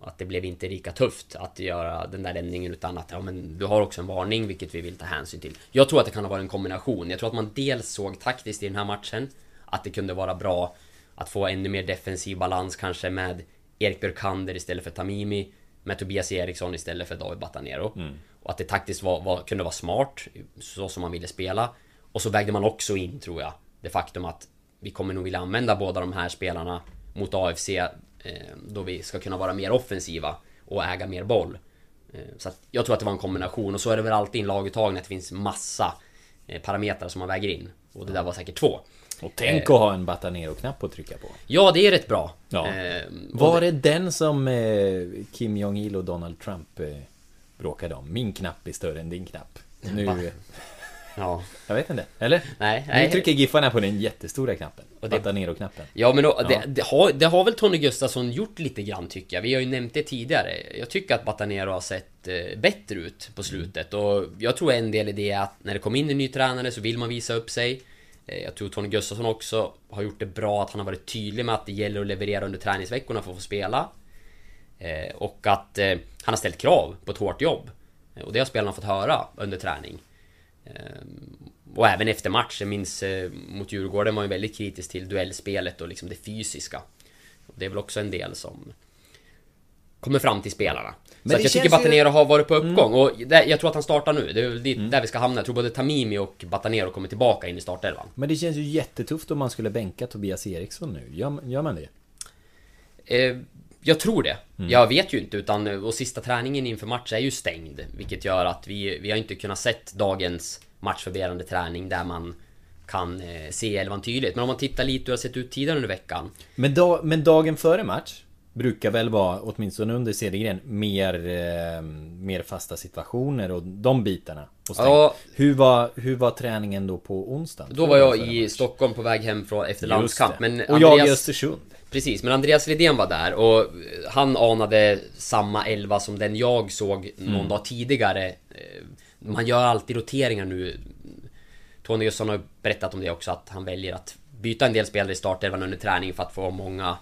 Att 0.00 0.18
det 0.18 0.24
blev 0.24 0.44
inte 0.44 0.68
lika 0.68 0.92
tufft 0.92 1.36
att 1.36 1.58
göra 1.58 2.06
den 2.06 2.22
där 2.22 2.34
ändringen 2.34 2.72
utan 2.72 2.98
att 2.98 3.10
ja, 3.10 3.20
men 3.20 3.58
du 3.58 3.64
har 3.64 3.80
också 3.80 4.00
en 4.00 4.06
varning 4.06 4.46
vilket 4.46 4.74
vi 4.74 4.80
vill 4.80 4.96
ta 4.96 5.04
hänsyn 5.04 5.40
till. 5.40 5.58
Jag 5.70 5.88
tror 5.88 6.00
att 6.00 6.06
det 6.06 6.12
kan 6.12 6.24
ha 6.24 6.30
varit 6.30 6.42
en 6.42 6.48
kombination. 6.48 7.10
Jag 7.10 7.18
tror 7.18 7.28
att 7.28 7.34
man 7.34 7.50
dels 7.54 7.88
såg 7.88 8.20
taktiskt 8.20 8.62
i 8.62 8.66
den 8.66 8.76
här 8.76 8.84
matchen 8.84 9.28
att 9.64 9.84
det 9.84 9.90
kunde 9.90 10.14
vara 10.14 10.34
bra 10.34 10.74
att 11.14 11.28
få 11.28 11.46
ännu 11.46 11.68
mer 11.68 11.82
defensiv 11.82 12.38
balans 12.38 12.76
kanske 12.76 13.10
med 13.10 13.42
Erik 13.78 14.00
Björkander 14.00 14.56
istället 14.56 14.84
för 14.84 14.90
Tamimi 14.90 15.52
med 15.82 15.98
Tobias 15.98 16.32
Eriksson 16.32 16.74
istället 16.74 17.08
för 17.08 17.16
David 17.16 17.38
Batanero. 17.38 17.92
Mm. 17.96 18.14
Och 18.42 18.50
att 18.50 18.58
det 18.58 18.64
taktiskt 18.64 19.02
var, 19.02 19.20
var, 19.20 19.42
kunde 19.42 19.64
vara 19.64 19.72
smart 19.72 20.20
så 20.60 20.88
som 20.88 21.00
man 21.00 21.12
ville 21.12 21.26
spela. 21.26 21.70
Och 22.12 22.22
så 22.22 22.30
vägde 22.30 22.52
man 22.52 22.64
också 22.64 22.96
in 22.96 23.20
tror 23.20 23.42
jag 23.42 23.52
det 23.80 23.90
faktum 23.90 24.24
att 24.24 24.48
vi 24.80 24.90
kommer 24.90 25.14
nog 25.14 25.24
vilja 25.24 25.38
använda 25.38 25.76
båda 25.76 26.00
de 26.00 26.12
här 26.12 26.28
spelarna 26.28 26.82
mot 27.14 27.34
AFC 27.34 27.70
Eh, 28.24 28.56
då 28.68 28.82
vi 28.82 29.02
ska 29.02 29.18
kunna 29.18 29.36
vara 29.36 29.54
mer 29.54 29.70
offensiva 29.70 30.36
och 30.66 30.84
äga 30.84 31.06
mer 31.06 31.24
boll. 31.24 31.58
Eh, 32.12 32.20
så 32.38 32.48
att 32.48 32.60
jag 32.70 32.84
tror 32.86 32.94
att 32.94 33.00
det 33.00 33.06
var 33.06 33.12
en 33.12 33.18
kombination 33.18 33.74
och 33.74 33.80
så 33.80 33.90
är 33.90 33.96
det 33.96 34.02
väl 34.02 34.12
alltid 34.12 34.38
i 34.38 34.42
en 34.42 34.46
laguttagning 34.46 34.96
att 34.96 35.04
det 35.04 35.08
finns 35.08 35.32
massa 35.32 35.94
eh, 36.46 36.62
parametrar 36.62 37.08
som 37.08 37.18
man 37.18 37.28
väger 37.28 37.48
in. 37.48 37.70
Och 37.92 38.06
det 38.06 38.12
där 38.12 38.22
var 38.22 38.32
säkert 38.32 38.58
två. 38.58 38.80
Och 39.22 39.32
tänk 39.34 39.62
att 39.62 39.68
ha 39.68 39.94
en 39.94 40.04
Batanero-knapp 40.04 40.84
att 40.84 40.92
trycka 40.92 41.16
på. 41.18 41.28
Ja, 41.46 41.72
det 41.74 41.86
är 41.86 41.90
rätt 41.90 42.08
bra. 42.08 42.34
Ja. 42.48 42.68
var 43.32 43.60
det 43.60 43.70
den 43.70 44.12
som 44.12 44.46
Kim 45.32 45.56
Jong-Il 45.56 45.96
och 45.96 46.04
Donald 46.04 46.40
Trump 46.40 46.80
bråkade 47.58 47.94
om? 47.94 48.12
Min 48.12 48.32
knapp 48.32 48.68
är 48.68 48.72
större 48.72 49.00
än 49.00 49.10
din 49.10 49.26
knapp. 49.26 49.58
Nu... 49.80 50.30
Ja. 51.16 51.42
Jag 51.66 51.74
vet 51.74 51.90
inte. 51.90 52.04
Eller? 52.18 52.42
Nej. 52.58 52.84
Nu 52.88 53.10
trycker 53.10 53.32
Giffarna 53.32 53.70
på 53.70 53.80
den 53.80 54.00
jättestora 54.00 54.54
knappen. 54.54 54.84
Och 55.00 55.08
det... 55.08 55.32
ner-knappen. 55.32 55.86
Ja 55.92 56.12
men 56.12 56.24
då, 56.24 56.34
ja. 56.38 56.48
Det, 56.48 56.62
det, 56.66 56.82
har, 56.82 57.12
det 57.12 57.26
har 57.26 57.44
väl 57.44 57.54
Tony 57.54 57.78
Gustafsson 57.78 58.32
gjort 58.32 58.58
lite 58.58 58.82
grann 58.82 59.08
tycker 59.08 59.36
jag. 59.36 59.42
Vi 59.42 59.54
har 59.54 59.60
ju 59.60 59.66
nämnt 59.66 59.94
det 59.94 60.02
tidigare. 60.02 60.50
Jag 60.78 60.90
tycker 60.90 61.14
att 61.14 61.24
Batanero 61.24 61.70
har 61.70 61.80
sett 61.80 62.28
eh, 62.28 62.58
bättre 62.58 62.94
ut 62.94 63.30
på 63.34 63.42
slutet. 63.42 63.94
Och 63.94 64.24
jag 64.38 64.56
tror 64.56 64.72
en 64.72 64.90
del 64.90 65.08
i 65.08 65.12
det 65.12 65.30
är 65.30 65.40
att 65.40 65.54
när 65.62 65.74
det 65.74 65.80
kommer 65.80 65.98
in 65.98 66.10
en 66.10 66.18
ny 66.18 66.28
tränare 66.28 66.70
så 66.70 66.80
vill 66.80 66.98
man 66.98 67.08
visa 67.08 67.34
upp 67.34 67.50
sig. 67.50 67.82
Eh, 68.26 68.42
jag 68.42 68.54
tror 68.54 68.68
Tony 68.68 68.88
Gustafsson 68.88 69.26
också 69.26 69.72
har 69.90 70.02
gjort 70.02 70.18
det 70.20 70.26
bra 70.26 70.62
att 70.62 70.70
han 70.70 70.80
har 70.80 70.86
varit 70.86 71.06
tydlig 71.06 71.44
med 71.44 71.54
att 71.54 71.66
det 71.66 71.72
gäller 71.72 72.00
att 72.00 72.06
leverera 72.06 72.44
under 72.44 72.58
träningsveckorna 72.58 73.22
för 73.22 73.30
att 73.30 73.36
få 73.36 73.42
spela. 73.42 73.88
Eh, 74.78 75.14
och 75.14 75.46
att 75.46 75.78
eh, 75.78 75.88
han 76.22 76.32
har 76.32 76.36
ställt 76.36 76.58
krav 76.58 76.96
på 77.04 77.12
ett 77.12 77.18
hårt 77.18 77.42
jobb. 77.42 77.70
Och 78.24 78.32
det 78.32 78.38
har 78.38 78.46
spelarna 78.46 78.72
fått 78.72 78.84
höra 78.84 79.26
under 79.36 79.58
träning. 79.58 79.98
Och 81.74 81.88
även 81.88 82.08
efter 82.08 82.30
match, 82.30 82.60
jag 82.60 82.68
minns 82.68 83.04
mot 83.48 83.72
Djurgården 83.72 84.14
var 84.14 84.22
ju 84.22 84.28
väldigt 84.28 84.56
kritisk 84.56 84.90
till 84.90 85.08
duellspelet 85.08 85.80
och 85.80 85.88
liksom 85.88 86.08
det 86.08 86.14
fysiska. 86.14 86.82
Och 87.46 87.54
det 87.56 87.64
är 87.64 87.68
väl 87.68 87.78
också 87.78 88.00
en 88.00 88.10
del 88.10 88.34
som 88.34 88.72
kommer 90.04 90.18
fram 90.18 90.42
till 90.42 90.52
spelarna. 90.52 90.94
Men 91.22 91.36
så 91.36 91.42
jag 91.42 91.52
tycker 91.52 91.70
Batanero 91.70 92.08
ju... 92.08 92.12
har 92.12 92.24
varit 92.24 92.48
på 92.48 92.54
uppgång 92.54 92.92
mm. 92.92 93.00
och 93.00 93.10
det, 93.26 93.44
jag 93.44 93.60
tror 93.60 93.68
att 93.68 93.74
han 93.74 93.82
startar 93.82 94.12
nu. 94.12 94.32
Det 94.32 94.40
är 94.40 94.48
väl 94.48 94.62
dit, 94.62 94.76
mm. 94.76 94.90
där 94.90 95.00
vi 95.00 95.06
ska 95.06 95.18
hamna. 95.18 95.36
Jag 95.36 95.44
tror 95.44 95.54
både 95.54 95.70
Tamimi 95.70 96.18
och 96.18 96.44
Batanero 96.48 96.90
kommer 96.90 97.08
tillbaka 97.08 97.48
in 97.48 97.58
i 97.58 97.60
startelvan. 97.60 98.06
Men 98.14 98.28
det 98.28 98.36
känns 98.36 98.56
ju 98.56 98.62
jättetufft 98.62 99.30
om 99.30 99.38
man 99.38 99.50
skulle 99.50 99.70
bänka 99.70 100.06
Tobias 100.06 100.46
Eriksson 100.46 100.92
nu. 100.92 101.16
Gör, 101.16 101.38
gör 101.44 101.62
man 101.62 101.74
det? 101.74 101.88
Eh, 103.16 103.36
jag 103.80 104.00
tror 104.00 104.22
det. 104.22 104.36
Mm. 104.58 104.70
Jag 104.70 104.86
vet 104.86 105.12
ju 105.12 105.18
inte 105.18 105.36
utan 105.36 105.84
och 105.84 105.94
sista 105.94 106.20
träningen 106.20 106.66
inför 106.66 106.86
match 106.86 107.12
är 107.12 107.18
ju 107.18 107.30
stängd. 107.30 107.80
Vilket 107.96 108.24
gör 108.24 108.44
att 108.44 108.66
vi, 108.66 108.98
vi 108.98 109.10
har 109.10 109.18
inte 109.18 109.34
kunnat 109.34 109.58
sett 109.58 109.92
dagens 109.92 110.60
matchförberedande 110.80 111.44
träning 111.44 111.88
där 111.88 112.04
man 112.04 112.34
kan 112.86 113.20
eh, 113.20 113.50
se 113.50 113.76
elvan 113.76 114.02
tydligt. 114.02 114.34
Men 114.34 114.42
om 114.42 114.48
man 114.48 114.56
tittar 114.56 114.84
lite 114.84 114.98
hur 114.98 115.06
det 115.06 115.12
har 115.12 115.16
sett 115.16 115.36
ut 115.36 115.50
tidigare 115.50 115.76
under 115.76 115.88
veckan. 115.88 116.30
Men, 116.54 116.74
da, 116.74 117.00
men 117.02 117.24
dagen 117.24 117.56
före 117.56 117.84
match 117.84 118.23
brukar 118.54 118.90
väl 118.90 119.08
vara, 119.08 119.40
åtminstone 119.40 119.92
under 119.92 120.12
Cedergren, 120.12 120.60
mer, 120.64 121.14
eh, 121.14 121.82
mer 122.20 122.42
fasta 122.42 122.76
situationer 122.76 123.50
och 123.50 123.62
de 123.62 124.04
bitarna. 124.04 124.48
Och 124.70 124.76
ja, 124.78 125.14
hur, 125.34 125.54
var, 125.54 125.90
hur 125.94 126.16
var 126.16 126.30
träningen 126.30 126.86
då 126.86 126.98
på 126.98 127.32
onsdagen? 127.32 127.72
Då 127.74 127.86
var 127.86 127.96
jag 127.96 128.18
i 128.18 128.48
Stockholm 128.48 128.94
på 128.94 129.02
väg 129.02 129.22
hem 129.22 129.46
från, 129.46 129.66
efter 129.66 129.86
landskamp. 129.86 130.40
Men 130.40 130.60
och 130.60 130.70
Andreas, 130.70 130.98
jag 130.98 131.08
i 131.08 131.10
Östersund. 131.10 131.60
Precis, 131.90 132.22
men 132.22 132.32
Andreas 132.32 132.66
Lidén 132.66 132.96
var 132.96 133.08
där 133.08 133.34
och 133.34 133.66
han 134.10 134.36
anade 134.36 134.98
samma 135.16 135.66
elva 135.66 136.00
som 136.00 136.18
den 136.18 136.36
jag 136.36 136.72
såg 136.72 137.10
någon 137.16 137.34
mm. 137.34 137.48
dag 137.48 137.64
tidigare. 137.64 138.28
Eh, 138.28 138.82
man 139.18 139.46
gör 139.46 139.64
alltid 139.64 139.96
roteringar 139.96 140.44
nu. 140.44 140.80
Tony 141.82 142.04
Gustafsson 142.04 142.28
har 142.28 142.40
berättat 142.62 142.94
om 142.94 143.00
det 143.00 143.10
också, 143.10 143.30
att 143.30 143.48
han 143.48 143.64
väljer 143.64 143.94
att 143.94 144.16
byta 144.40 144.66
en 144.66 144.72
del 144.72 144.86
spelare 144.86 145.12
i 145.12 145.16
startelvan 145.16 145.62
under 145.62 145.78
träning 145.78 146.14
för 146.14 146.22
att 146.22 146.32
få 146.32 146.50
många 146.50 146.96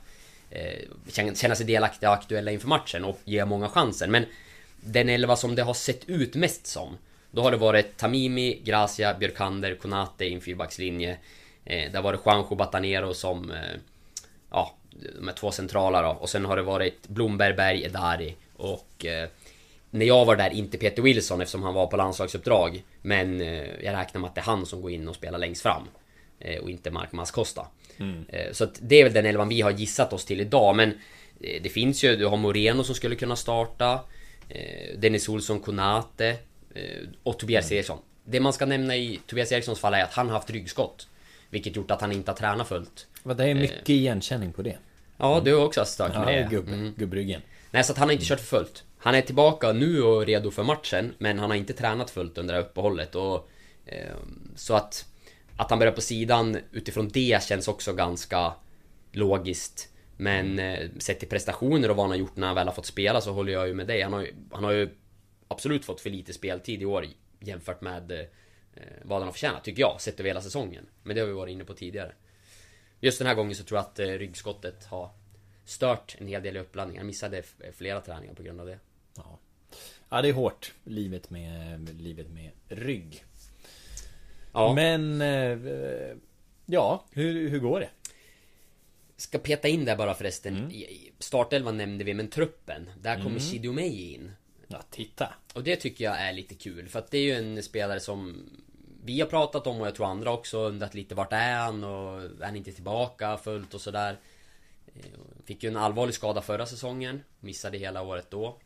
eh, 0.52 1.34
känna 1.34 1.54
sig 1.54 1.66
delaktiga 1.66 2.10
och 2.10 2.16
aktuella 2.16 2.50
inför 2.50 2.68
matchen 2.68 3.04
och 3.04 3.18
ge 3.24 3.44
många 3.44 3.68
chansen. 3.68 4.10
Men 4.10 4.24
den 4.80 5.08
elva 5.08 5.36
som 5.36 5.54
det 5.54 5.62
har 5.62 5.74
sett 5.74 6.08
ut 6.08 6.34
mest 6.34 6.66
som 6.66 6.96
då 7.30 7.42
har 7.42 7.50
det 7.50 7.56
varit 7.56 7.96
Tamimi, 7.96 8.60
Gracia, 8.64 9.14
Björkander, 9.14 9.74
Konate 9.74 10.24
i 10.24 10.34
en 10.34 10.40
fyrbackslinje. 10.40 11.18
Eh, 11.64 11.92
det 11.92 11.96
har 11.98 12.02
varit 12.02 12.20
Juanjo 12.26 12.54
Batanero 12.54 13.14
som... 13.14 13.50
Eh, 13.50 13.76
ja, 14.50 14.74
de 14.90 15.28
är 15.28 15.32
två 15.32 15.50
centrala 15.50 16.02
då. 16.02 16.08
Och 16.08 16.30
sen 16.30 16.44
har 16.44 16.56
det 16.56 16.62
varit 16.62 17.08
Blomberg, 17.08 17.54
Berg, 17.54 17.82
Edari 17.82 18.36
och... 18.56 19.06
Eh, 19.06 19.28
när 19.94 20.06
jag 20.06 20.24
var 20.24 20.36
där, 20.36 20.50
inte 20.50 20.78
Peter 20.78 21.02
Wilson 21.02 21.40
eftersom 21.40 21.62
han 21.62 21.74
var 21.74 21.86
på 21.86 21.96
landslagsuppdrag. 21.96 22.84
Men 23.02 23.40
eh, 23.40 23.84
jag 23.84 23.94
räknar 23.94 24.20
med 24.20 24.28
att 24.28 24.34
det 24.34 24.40
är 24.40 24.44
han 24.44 24.66
som 24.66 24.82
går 24.82 24.90
in 24.90 25.08
och 25.08 25.14
spelar 25.14 25.38
längst 25.38 25.62
fram. 25.62 25.82
Eh, 26.38 26.62
och 26.62 26.70
inte 26.70 26.90
Mark 26.90 27.12
Mascosta. 27.12 27.66
Mm. 27.98 28.24
Eh, 28.28 28.52
så 28.52 28.64
att 28.64 28.78
det 28.82 29.00
är 29.00 29.04
väl 29.04 29.12
den 29.12 29.26
elvan 29.26 29.48
vi 29.48 29.60
har 29.60 29.70
gissat 29.70 30.12
oss 30.12 30.24
till 30.24 30.40
idag. 30.40 30.76
Men 30.76 30.92
det 31.38 31.72
finns 31.72 32.04
ju, 32.04 32.16
du 32.16 32.26
har 32.26 32.36
Moreno 32.36 32.84
som 32.84 32.94
skulle 32.94 33.16
kunna 33.16 33.36
starta. 33.36 34.00
Dennis 34.98 35.28
Olsson, 35.28 35.60
Konate. 35.60 36.36
Och 37.22 37.38
Tobias 37.38 37.70
mm. 37.70 37.76
Eriksson. 37.76 37.98
Det 38.24 38.40
man 38.40 38.52
ska 38.52 38.66
nämna 38.66 38.96
i 38.96 39.20
Tobias 39.26 39.52
Erikssons 39.52 39.80
fall 39.80 39.94
är 39.94 40.02
att 40.02 40.12
han 40.12 40.26
har 40.26 40.34
haft 40.34 40.50
ryggskott. 40.50 41.08
Vilket 41.50 41.76
gjort 41.76 41.90
att 41.90 42.00
han 42.00 42.12
inte 42.12 42.30
har 42.30 42.36
tränat 42.36 42.68
fullt. 42.68 43.06
Det 43.22 43.44
är 43.44 43.54
mycket 43.54 43.88
igenkänning 43.88 44.52
på 44.52 44.62
det. 44.62 44.76
Ja, 45.16 45.42
du 45.44 45.54
har 45.54 45.64
också 45.64 45.80
haft 45.80 45.92
stört 45.92 46.14
med 46.14 46.34
ja, 46.34 46.42
det. 46.42 46.48
Gubb, 46.50 46.68
mm. 46.68 46.94
gubbryggen. 46.96 47.42
Nej, 47.70 47.84
så 47.84 47.92
att 47.92 47.98
han 47.98 48.08
har 48.08 48.12
inte 48.12 48.24
kört 48.24 48.40
för 48.40 48.58
fullt. 48.58 48.84
Han 48.98 49.14
är 49.14 49.22
tillbaka 49.22 49.72
nu 49.72 50.02
och 50.02 50.26
redo 50.26 50.50
för 50.50 50.62
matchen, 50.62 51.14
men 51.18 51.38
han 51.38 51.50
har 51.50 51.56
inte 51.56 51.72
tränat 51.72 52.10
fullt 52.10 52.38
under 52.38 52.54
det 52.54 52.60
här 52.60 52.66
uppehållet 52.66 53.14
och... 53.14 53.50
Eh, 53.86 54.14
så 54.56 54.74
att... 54.74 55.06
Att 55.62 55.70
han 55.70 55.78
börjar 55.78 55.92
på 55.92 56.00
sidan 56.00 56.58
utifrån 56.72 57.08
det 57.08 57.42
känns 57.42 57.68
också 57.68 57.92
ganska 57.92 58.54
logiskt. 59.12 59.88
Men 60.16 60.58
eh, 60.58 60.90
sett 60.98 61.18
till 61.18 61.28
prestationer 61.28 61.90
och 61.90 61.96
vad 61.96 62.04
han 62.04 62.10
har 62.10 62.18
gjort 62.18 62.36
när 62.36 62.46
han 62.46 62.56
väl 62.56 62.66
har 62.66 62.74
fått 62.74 62.86
spela 62.86 63.20
så 63.20 63.32
håller 63.32 63.52
jag 63.52 63.68
ju 63.68 63.74
med 63.74 63.86
dig. 63.86 64.02
Han 64.02 64.12
har 64.12 64.20
ju, 64.20 64.34
han 64.52 64.64
har 64.64 64.70
ju 64.70 64.90
absolut 65.48 65.84
fått 65.84 66.00
för 66.00 66.10
lite 66.10 66.32
speltid 66.32 66.82
i 66.82 66.84
år 66.84 67.06
jämfört 67.40 67.80
med 67.80 68.10
eh, 68.10 68.26
vad 69.02 69.18
han 69.18 69.28
har 69.28 69.32
förtjänat, 69.32 69.64
tycker 69.64 69.80
jag, 69.80 70.00
sett 70.00 70.20
över 70.20 70.30
hela 70.30 70.40
säsongen. 70.40 70.86
Men 71.02 71.16
det 71.16 71.20
har 71.20 71.28
vi 71.28 71.34
varit 71.34 71.52
inne 71.52 71.64
på 71.64 71.74
tidigare. 71.74 72.12
Just 73.00 73.18
den 73.18 73.26
här 73.26 73.34
gången 73.34 73.54
så 73.54 73.64
tror 73.64 73.78
jag 73.78 73.84
att 73.84 73.98
eh, 73.98 74.06
ryggskottet 74.06 74.84
har 74.84 75.10
stört 75.64 76.16
en 76.18 76.26
hel 76.26 76.42
del 76.42 76.56
i 76.56 76.60
uppladdningen. 76.60 77.00
Jag 77.00 77.06
missade 77.06 77.42
flera 77.72 78.00
träningar 78.00 78.34
på 78.34 78.42
grund 78.42 78.60
av 78.60 78.66
det. 78.66 78.78
Ja, 79.16 79.38
ja 80.08 80.22
det 80.22 80.28
är 80.28 80.32
hårt, 80.32 80.74
livet 80.84 81.30
med, 81.30 82.00
livet 82.00 82.30
med 82.30 82.50
rygg. 82.68 83.24
Ja. 84.52 84.72
Men... 84.74 85.20
Eh, 85.20 86.16
ja, 86.66 87.04
hur, 87.12 87.48
hur 87.48 87.58
går 87.58 87.80
det? 87.80 87.90
Ska 89.16 89.38
peta 89.38 89.68
in 89.68 89.84
där 89.84 89.96
bara 89.96 90.14
förresten. 90.14 90.56
Mm. 90.56 90.72
Startelvan 91.18 91.76
nämnde 91.76 92.04
vi, 92.04 92.14
men 92.14 92.28
truppen. 92.28 92.90
Där 93.00 93.14
kommer 93.14 93.30
mm. 93.30 93.40
Shidomeji 93.40 94.14
in. 94.14 94.32
Ja, 94.68 94.82
titta. 94.90 95.34
Och 95.54 95.62
det 95.62 95.76
tycker 95.76 96.04
jag 96.04 96.20
är 96.20 96.32
lite 96.32 96.54
kul. 96.54 96.88
För 96.88 96.98
att 96.98 97.10
det 97.10 97.18
är 97.18 97.22
ju 97.22 97.32
en 97.32 97.62
spelare 97.62 98.00
som 98.00 98.50
vi 99.04 99.20
har 99.20 99.28
pratat 99.28 99.66
om 99.66 99.80
och 99.80 99.86
jag 99.86 99.94
tror 99.94 100.06
andra 100.06 100.32
också 100.32 100.58
undrat 100.58 100.94
lite 100.94 101.14
vart 101.14 101.32
är 101.32 101.56
han 101.56 101.84
och 101.84 102.22
är 102.22 102.44
han 102.44 102.56
inte 102.56 102.72
tillbaka 102.72 103.36
fullt 103.36 103.74
och 103.74 103.80
sådär. 103.80 104.18
Eh, 104.86 105.44
fick 105.44 105.62
ju 105.62 105.68
en 105.68 105.76
allvarlig 105.76 106.14
skada 106.14 106.42
förra 106.42 106.66
säsongen. 106.66 107.22
Missade 107.40 107.78
hela 107.78 108.02
året 108.02 108.30
då. 108.30 108.58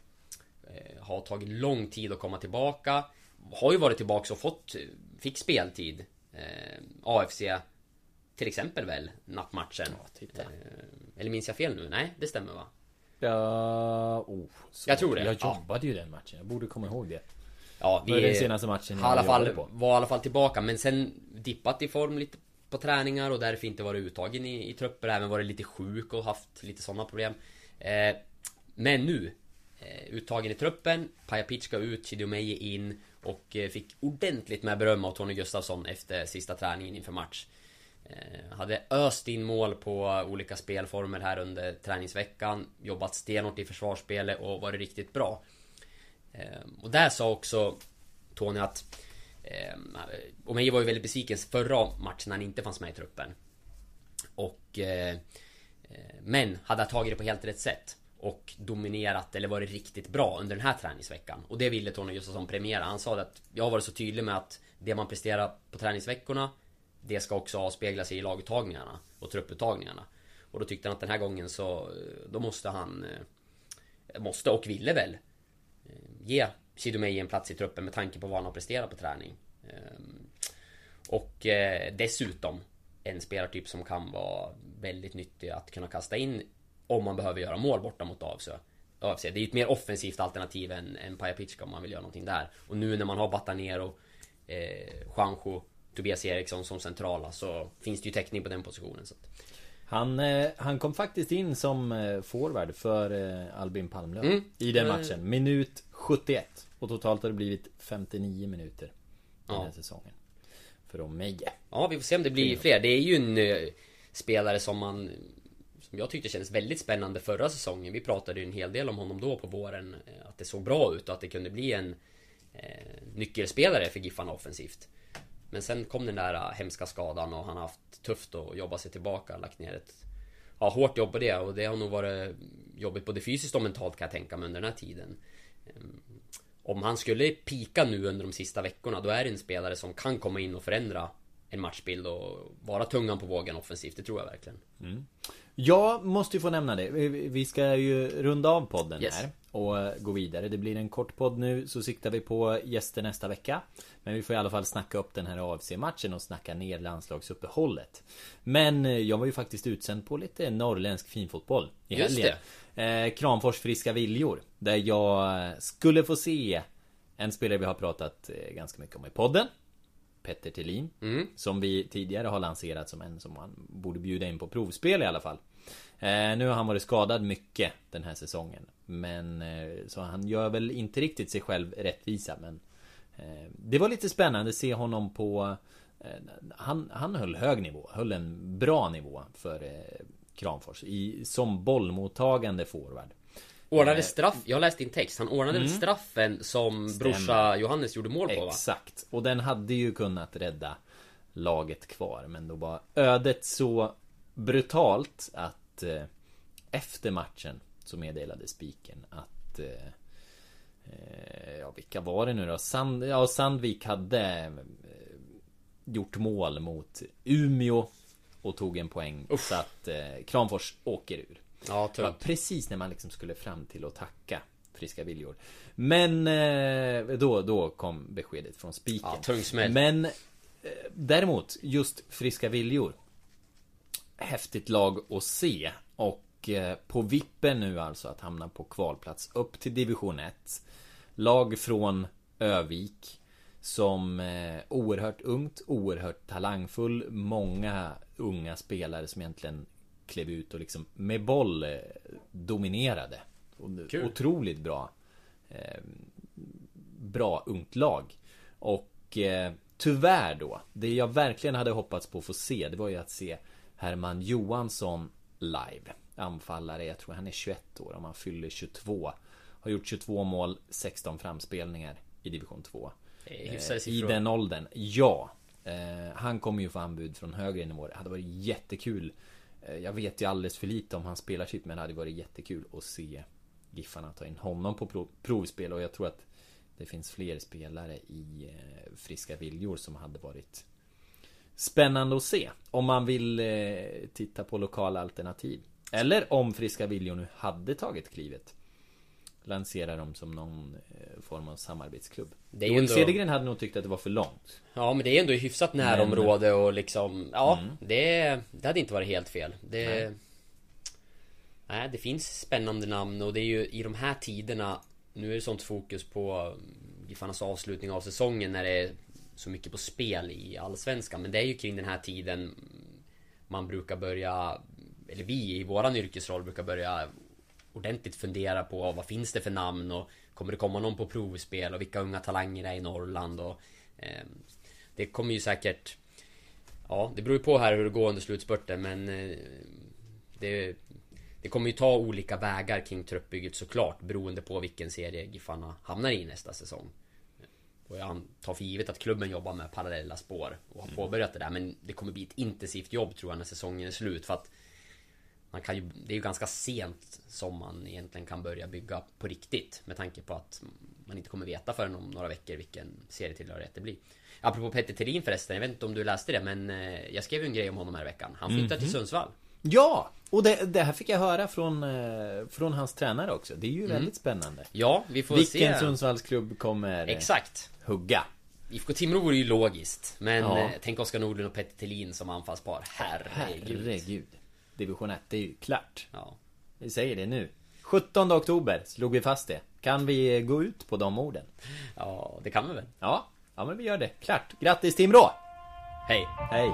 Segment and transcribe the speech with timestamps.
[0.62, 3.04] Eh, har tagit lång tid att komma tillbaka.
[3.52, 4.76] Har ju varit tillbaka och fått
[5.18, 7.42] Fick speltid eh, AFC
[8.36, 9.86] Till exempel väl Nattmatchen
[10.20, 10.46] ja, eh,
[11.16, 11.88] Eller minns jag fel nu?
[11.88, 12.66] Nej, det stämmer va?
[13.18, 14.46] Ja, oh,
[14.86, 15.92] Jag tror det Jag jobbade ja.
[15.92, 17.22] ju den matchen, jag borde komma ihåg det
[17.78, 18.20] Ja, vi...
[18.20, 19.68] Den senaste matchen jag i alla fall, på.
[19.72, 22.38] Var i alla fall tillbaka men sen dippat i form lite
[22.70, 26.24] på träningar och därför inte varit uttagen i, i trupper Även varit lite sjuk och
[26.24, 27.34] haft lite sådana problem
[27.78, 28.16] eh,
[28.74, 29.32] Men nu
[29.78, 35.04] eh, Uttagen i truppen Paja Pitska ut, Chidomeji in och eh, fick ordentligt med beröm
[35.04, 37.46] av Tony Gustafsson efter sista träningen inför match.
[38.04, 42.66] Eh, hade öst in mål på olika spelformer här under träningsveckan.
[42.82, 45.42] Jobbat stenhårt i försvarsspelet och varit riktigt bra.
[46.32, 47.76] Eh, och där sa också
[48.34, 48.84] Tony att
[50.44, 53.34] Omeje var ju väldigt besviken förra matchen när han inte fanns med i truppen.
[54.34, 54.78] Och
[56.20, 60.56] Men hade tagit det på helt rätt sätt och dominerat eller varit riktigt bra under
[60.56, 61.44] den här träningsveckan.
[61.48, 62.84] Och det ville Tony Gustafsson premiera.
[62.84, 66.50] Han sa att jag har varit så tydlig med att det man presterar på träningsveckorna
[67.06, 70.06] det ska också avspegla sig i laguttagningarna och trupputtagningarna.
[70.50, 71.90] Och då tyckte han att den här gången så
[72.30, 75.16] då måste han eh, Måste och ville väl
[75.84, 75.90] eh,
[76.24, 79.36] Ge Chidomei en plats i truppen med tanke på vad han har presterat på träning.
[79.68, 80.26] Ehm,
[81.08, 82.60] och eh, dessutom
[83.04, 86.42] en spelartyp som kan vara väldigt nyttig att kunna kasta in
[86.86, 88.22] om man behöver göra mål borta mot.
[89.00, 89.22] AFC.
[89.22, 92.24] Det är ju ett mer offensivt alternativ än, än Pajapitska om man vill göra någonting
[92.24, 92.50] där.
[92.68, 93.94] Och nu när man har Batanero,
[94.46, 94.56] eh,
[95.16, 95.62] Juanjo,
[95.94, 99.06] Tobias Eriksson som centrala så finns det ju täckning på den positionen.
[99.06, 99.30] Så att.
[99.88, 104.44] Han, eh, han kom faktiskt in som eh, forward för eh, Albin Palmlöv mm.
[104.58, 104.96] I den eh.
[104.96, 105.28] matchen.
[105.30, 106.68] Minut 71.
[106.78, 108.92] Och totalt har det blivit 59 minuter.
[109.46, 110.12] Den här säsongen.
[110.88, 111.52] För Omeje.
[111.70, 112.80] Ja, vi får se om det blir fler.
[112.80, 113.68] Det är ju en eh,
[114.12, 115.10] spelare som man
[115.90, 117.92] som jag tyckte kändes väldigt spännande förra säsongen.
[117.92, 119.96] Vi pratade ju en hel del om honom då på våren.
[120.06, 121.94] Eh, att det såg bra ut och att det kunde bli en
[122.52, 124.88] eh, nyckelspelare för Giffarna offensivt.
[125.50, 128.78] Men sen kom den där eh, hemska skadan och han har haft tufft att jobba
[128.78, 129.36] sig tillbaka.
[129.36, 129.94] Lagt ner ett
[130.60, 132.36] ja, hårt jobb på det och det har nog varit
[132.76, 135.16] jobbigt både fysiskt och mentalt kan jag tänka mig under den här tiden.
[135.66, 136.00] Ehm,
[136.62, 139.94] om han skulle pika nu under de sista veckorna då är det en spelare som
[139.94, 141.10] kan komma in och förändra
[141.50, 143.96] en matchbild och vara tungan på vågen offensivt.
[143.96, 144.58] Det tror jag verkligen.
[144.80, 145.06] Mm.
[145.58, 146.90] Jag måste ju få nämna det.
[147.28, 149.14] Vi ska ju runda av podden yes.
[149.14, 150.48] här och eh, gå vidare.
[150.48, 153.62] Det blir en kort podd nu så siktar vi på gäster nästa vecka.
[154.02, 158.02] Men vi får i alla fall snacka upp den här AFC-matchen och snacka ner landslagsuppehållet.
[158.44, 162.36] Men eh, jag var ju faktiskt utsänd på lite norrländsk finfotboll i helgen.
[162.74, 164.40] Eh, Kramfors Friska Viljor.
[164.58, 166.62] Där jag skulle få se
[167.16, 169.46] en spelare vi har pratat ganska mycket om i podden.
[170.26, 170.90] Petter Thelin.
[171.00, 171.26] Mm.
[171.36, 175.06] Som vi tidigare har lanserat som en som man borde bjuda in på provspel i
[175.06, 175.38] alla fall.
[175.98, 178.66] Eh, nu har han varit skadad mycket den här säsongen.
[178.86, 182.60] Men eh, så han gör väl inte riktigt sig själv rättvisa men
[183.16, 185.56] eh, Det var lite spännande att se honom på
[186.00, 186.10] eh,
[186.56, 192.64] han, han höll hög nivå, höll en bra nivå för eh, Kramfors i, som bollmottagande
[192.64, 193.10] forward.
[193.68, 195.68] Ordnade straff, jag läste din text, han ordnade mm.
[195.68, 197.12] straffen som Stämmer.
[197.12, 198.46] brorsa Johannes gjorde mål på va?
[198.46, 200.76] Exakt, och den hade ju kunnat rädda
[201.32, 203.94] laget kvar men då var ödet så
[204.34, 206.02] brutalt att eh,
[206.70, 209.86] efter matchen så meddelade spiken att eh,
[210.84, 212.58] eh, Ja vilka var det nu då?
[212.58, 214.52] Sand, ja, Sandvik hade eh,
[215.84, 217.88] Gjort mål mot Umeå
[218.42, 219.48] Och tog en poäng Uff.
[219.48, 222.18] så att eh, Kramfors åker ur Ja, tungt.
[222.20, 224.42] Precis när man liksom skulle fram till att tacka
[224.74, 225.36] Friska viljor
[225.74, 229.72] Men eh, då, då kom beskedet från spiken ja, tung smäll.
[229.72, 230.10] Men eh,
[230.94, 232.96] Däremot just Friska viljor
[234.16, 239.60] Häftigt lag att se Och Eh, på vippen nu alltså att hamna på kvalplats upp
[239.60, 240.62] till division 1.
[241.14, 242.06] Lag från
[242.38, 243.20] Övik.
[243.60, 244.20] Som
[244.68, 247.06] oerhört ungt, oerhört talangfull.
[247.10, 249.66] Många unga spelare som egentligen
[250.06, 251.78] klev ut och liksom med boll eh,
[252.30, 253.20] dominerade.
[253.90, 254.04] Kul.
[254.04, 254.90] Otroligt bra.
[256.98, 258.18] bra ungt lag.
[258.58, 259.18] Och
[259.76, 263.10] tyvärr då, det jag verkligen hade hoppats på att få se, det var ju att
[263.10, 263.38] se
[263.76, 266.84] Herman Johansson live anfallare.
[266.84, 269.12] Jag tror han är 21 år om han fyller 22.
[269.60, 272.92] Har gjort 22 mål, 16 framspelningar i division 2.
[273.24, 275.30] Eh, I den åldern, ja.
[275.64, 277.88] Eh, han kommer ju få anbud från högre nivåer.
[277.88, 279.12] Det hade varit jättekul.
[279.66, 282.64] Eh, jag vet ju alldeles för lite om hans sitt, men det hade varit jättekul
[282.72, 283.22] att se
[283.70, 285.72] Giffarna ta in honom på provspel.
[285.72, 286.26] Och jag tror att
[286.76, 290.64] det finns fler spelare i eh, friska viljor som hade varit
[291.56, 292.50] Spännande att se.
[292.70, 293.46] Om man vill eh,
[294.12, 295.60] titta på lokala alternativ.
[295.92, 298.54] Eller om Friska Viljor nu hade tagit klivet.
[299.48, 302.94] Lansera dem som någon eh, form av samarbetsklubb det är Joel ändå...
[302.94, 305.74] Cedergren hade nog tyckt att det var för långt Ja men det är ändå hyfsat
[305.74, 307.76] närområde och liksom Ja mm.
[307.80, 309.88] det, det hade inte varit helt fel det...
[309.88, 310.14] Nej.
[311.68, 314.80] Nej det finns spännande namn och det är ju i de här tiderna
[315.12, 318.90] Nu är det sånt fokus på mm, Giffarnas avslutning av säsongen när det är
[319.34, 322.54] så mycket på spel i Allsvenskan Men det är ju kring den här tiden
[323.48, 324.60] Man brukar börja
[325.08, 327.08] eller vi i våran yrkesroll brukar börja
[327.76, 331.74] ordentligt fundera på vad finns det för namn och kommer det komma någon på provspel
[331.74, 333.60] och vilka unga talanger är i Norrland och
[333.96, 334.24] eh,
[334.96, 335.96] Det kommer ju säkert
[336.88, 339.36] Ja, det beror ju på här hur det går under slutspurten men eh,
[340.38, 340.76] det,
[341.42, 346.10] det kommer ju ta olika vägar kring truppbygget såklart beroende på vilken serie Giffarna hamnar
[346.10, 346.90] i nästa säsong.
[347.88, 350.96] Och jag tar för givet att klubben jobbar med parallella spår och har mm.
[350.96, 353.92] påbörjat det där men det kommer bli ett intensivt jobb tror jag när säsongen är
[353.92, 354.50] slut för att
[355.56, 359.26] man kan ju, det är ju ganska sent som man egentligen kan börja bygga på
[359.26, 360.62] riktigt med tanke på att
[361.04, 363.96] man inte kommer veta förrän om några veckor vilken serietillhörighet det blir.
[364.40, 367.40] Apropå Petter Thelin förresten, jag vet inte om du läste det men eh, jag skrev
[367.40, 368.36] ju en grej om honom här i veckan.
[368.38, 368.78] Han flyttar mm -hmm.
[368.78, 368.92] till mhm.
[368.92, 369.28] Sundsvall.
[369.62, 370.10] Ja!
[370.30, 373.54] Och det, det, här fick jag höra från, eh, från hans tränare också.
[373.56, 373.92] Det är ju mm.
[373.92, 374.64] väldigt spännande.
[374.72, 375.58] Ja, vi får Vilken se.
[375.58, 377.70] Vilken Sundsvallsklubb kommer Exakt.
[377.84, 378.24] hugga?
[378.70, 380.16] IFK Timrå vore ju logiskt.
[380.18, 380.70] Men ja.
[380.82, 382.84] tänk Oskar Nordlund och Petter Thelin som anfallspar.
[382.88, 383.86] Herregud.
[383.86, 384.26] Herregud.
[384.76, 386.08] Division 1, det är ju klart.
[386.12, 386.34] Ja.
[386.78, 387.48] Vi säger det nu.
[387.82, 389.60] 17 oktober slog vi fast det.
[389.80, 391.44] Kan vi gå ut på de orden?
[391.96, 392.84] Ja, det kan vi väl?
[393.00, 394.08] Ja, ja men vi gör det.
[394.08, 394.60] Klart.
[394.60, 395.30] Grattis Timrå!
[396.08, 396.26] Hej!
[396.50, 396.72] Hej!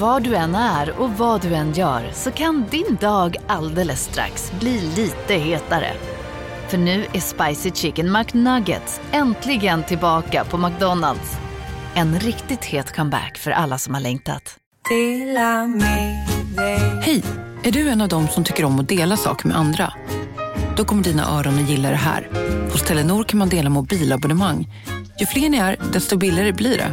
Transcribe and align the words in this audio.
Var 0.00 0.20
du 0.20 0.34
än 0.34 0.54
är 0.54 1.00
och 1.00 1.10
vad 1.10 1.42
du 1.42 1.54
än 1.54 1.72
gör 1.72 2.10
så 2.12 2.30
kan 2.30 2.64
din 2.70 2.96
dag 3.00 3.36
alldeles 3.46 4.04
strax 4.04 4.52
bli 4.60 4.80
lite 4.96 5.34
hetare. 5.34 5.92
För 6.68 6.78
nu 6.78 7.06
är 7.12 7.20
Spicy 7.20 7.70
Chicken 7.70 8.12
McNuggets 8.12 9.00
äntligen 9.12 9.82
tillbaka 9.82 10.44
på 10.44 10.58
McDonalds. 10.58 11.36
En 11.94 12.20
riktigt 12.20 12.64
het 12.64 12.96
comeback 12.96 13.38
för 13.38 13.50
alla 13.50 13.78
som 13.78 13.94
har 13.94 14.00
längtat. 14.00 14.56
Hej! 17.02 17.22
Är 17.62 17.72
du 17.72 17.88
en 17.88 18.00
av 18.00 18.08
dem 18.08 18.28
som 18.28 18.44
tycker 18.44 18.64
om 18.64 18.80
att 18.80 18.88
dela 18.88 19.16
saker 19.16 19.48
med 19.48 19.56
andra? 19.56 19.92
Då 20.76 20.84
kommer 20.84 21.02
dina 21.02 21.38
öron 21.38 21.54
att 21.54 21.70
gilla 21.70 21.90
det 21.90 21.96
här. 21.96 22.28
Hos 22.72 22.82
Telenor 22.82 23.24
kan 23.24 23.38
man 23.38 23.48
dela 23.48 23.70
mobilabonnemang. 23.70 24.68
Ju 25.20 25.26
fler 25.26 25.48
ni 25.48 25.58
är, 25.58 25.76
desto 25.92 26.16
billigare 26.16 26.52
blir 26.52 26.78
det. 26.78 26.92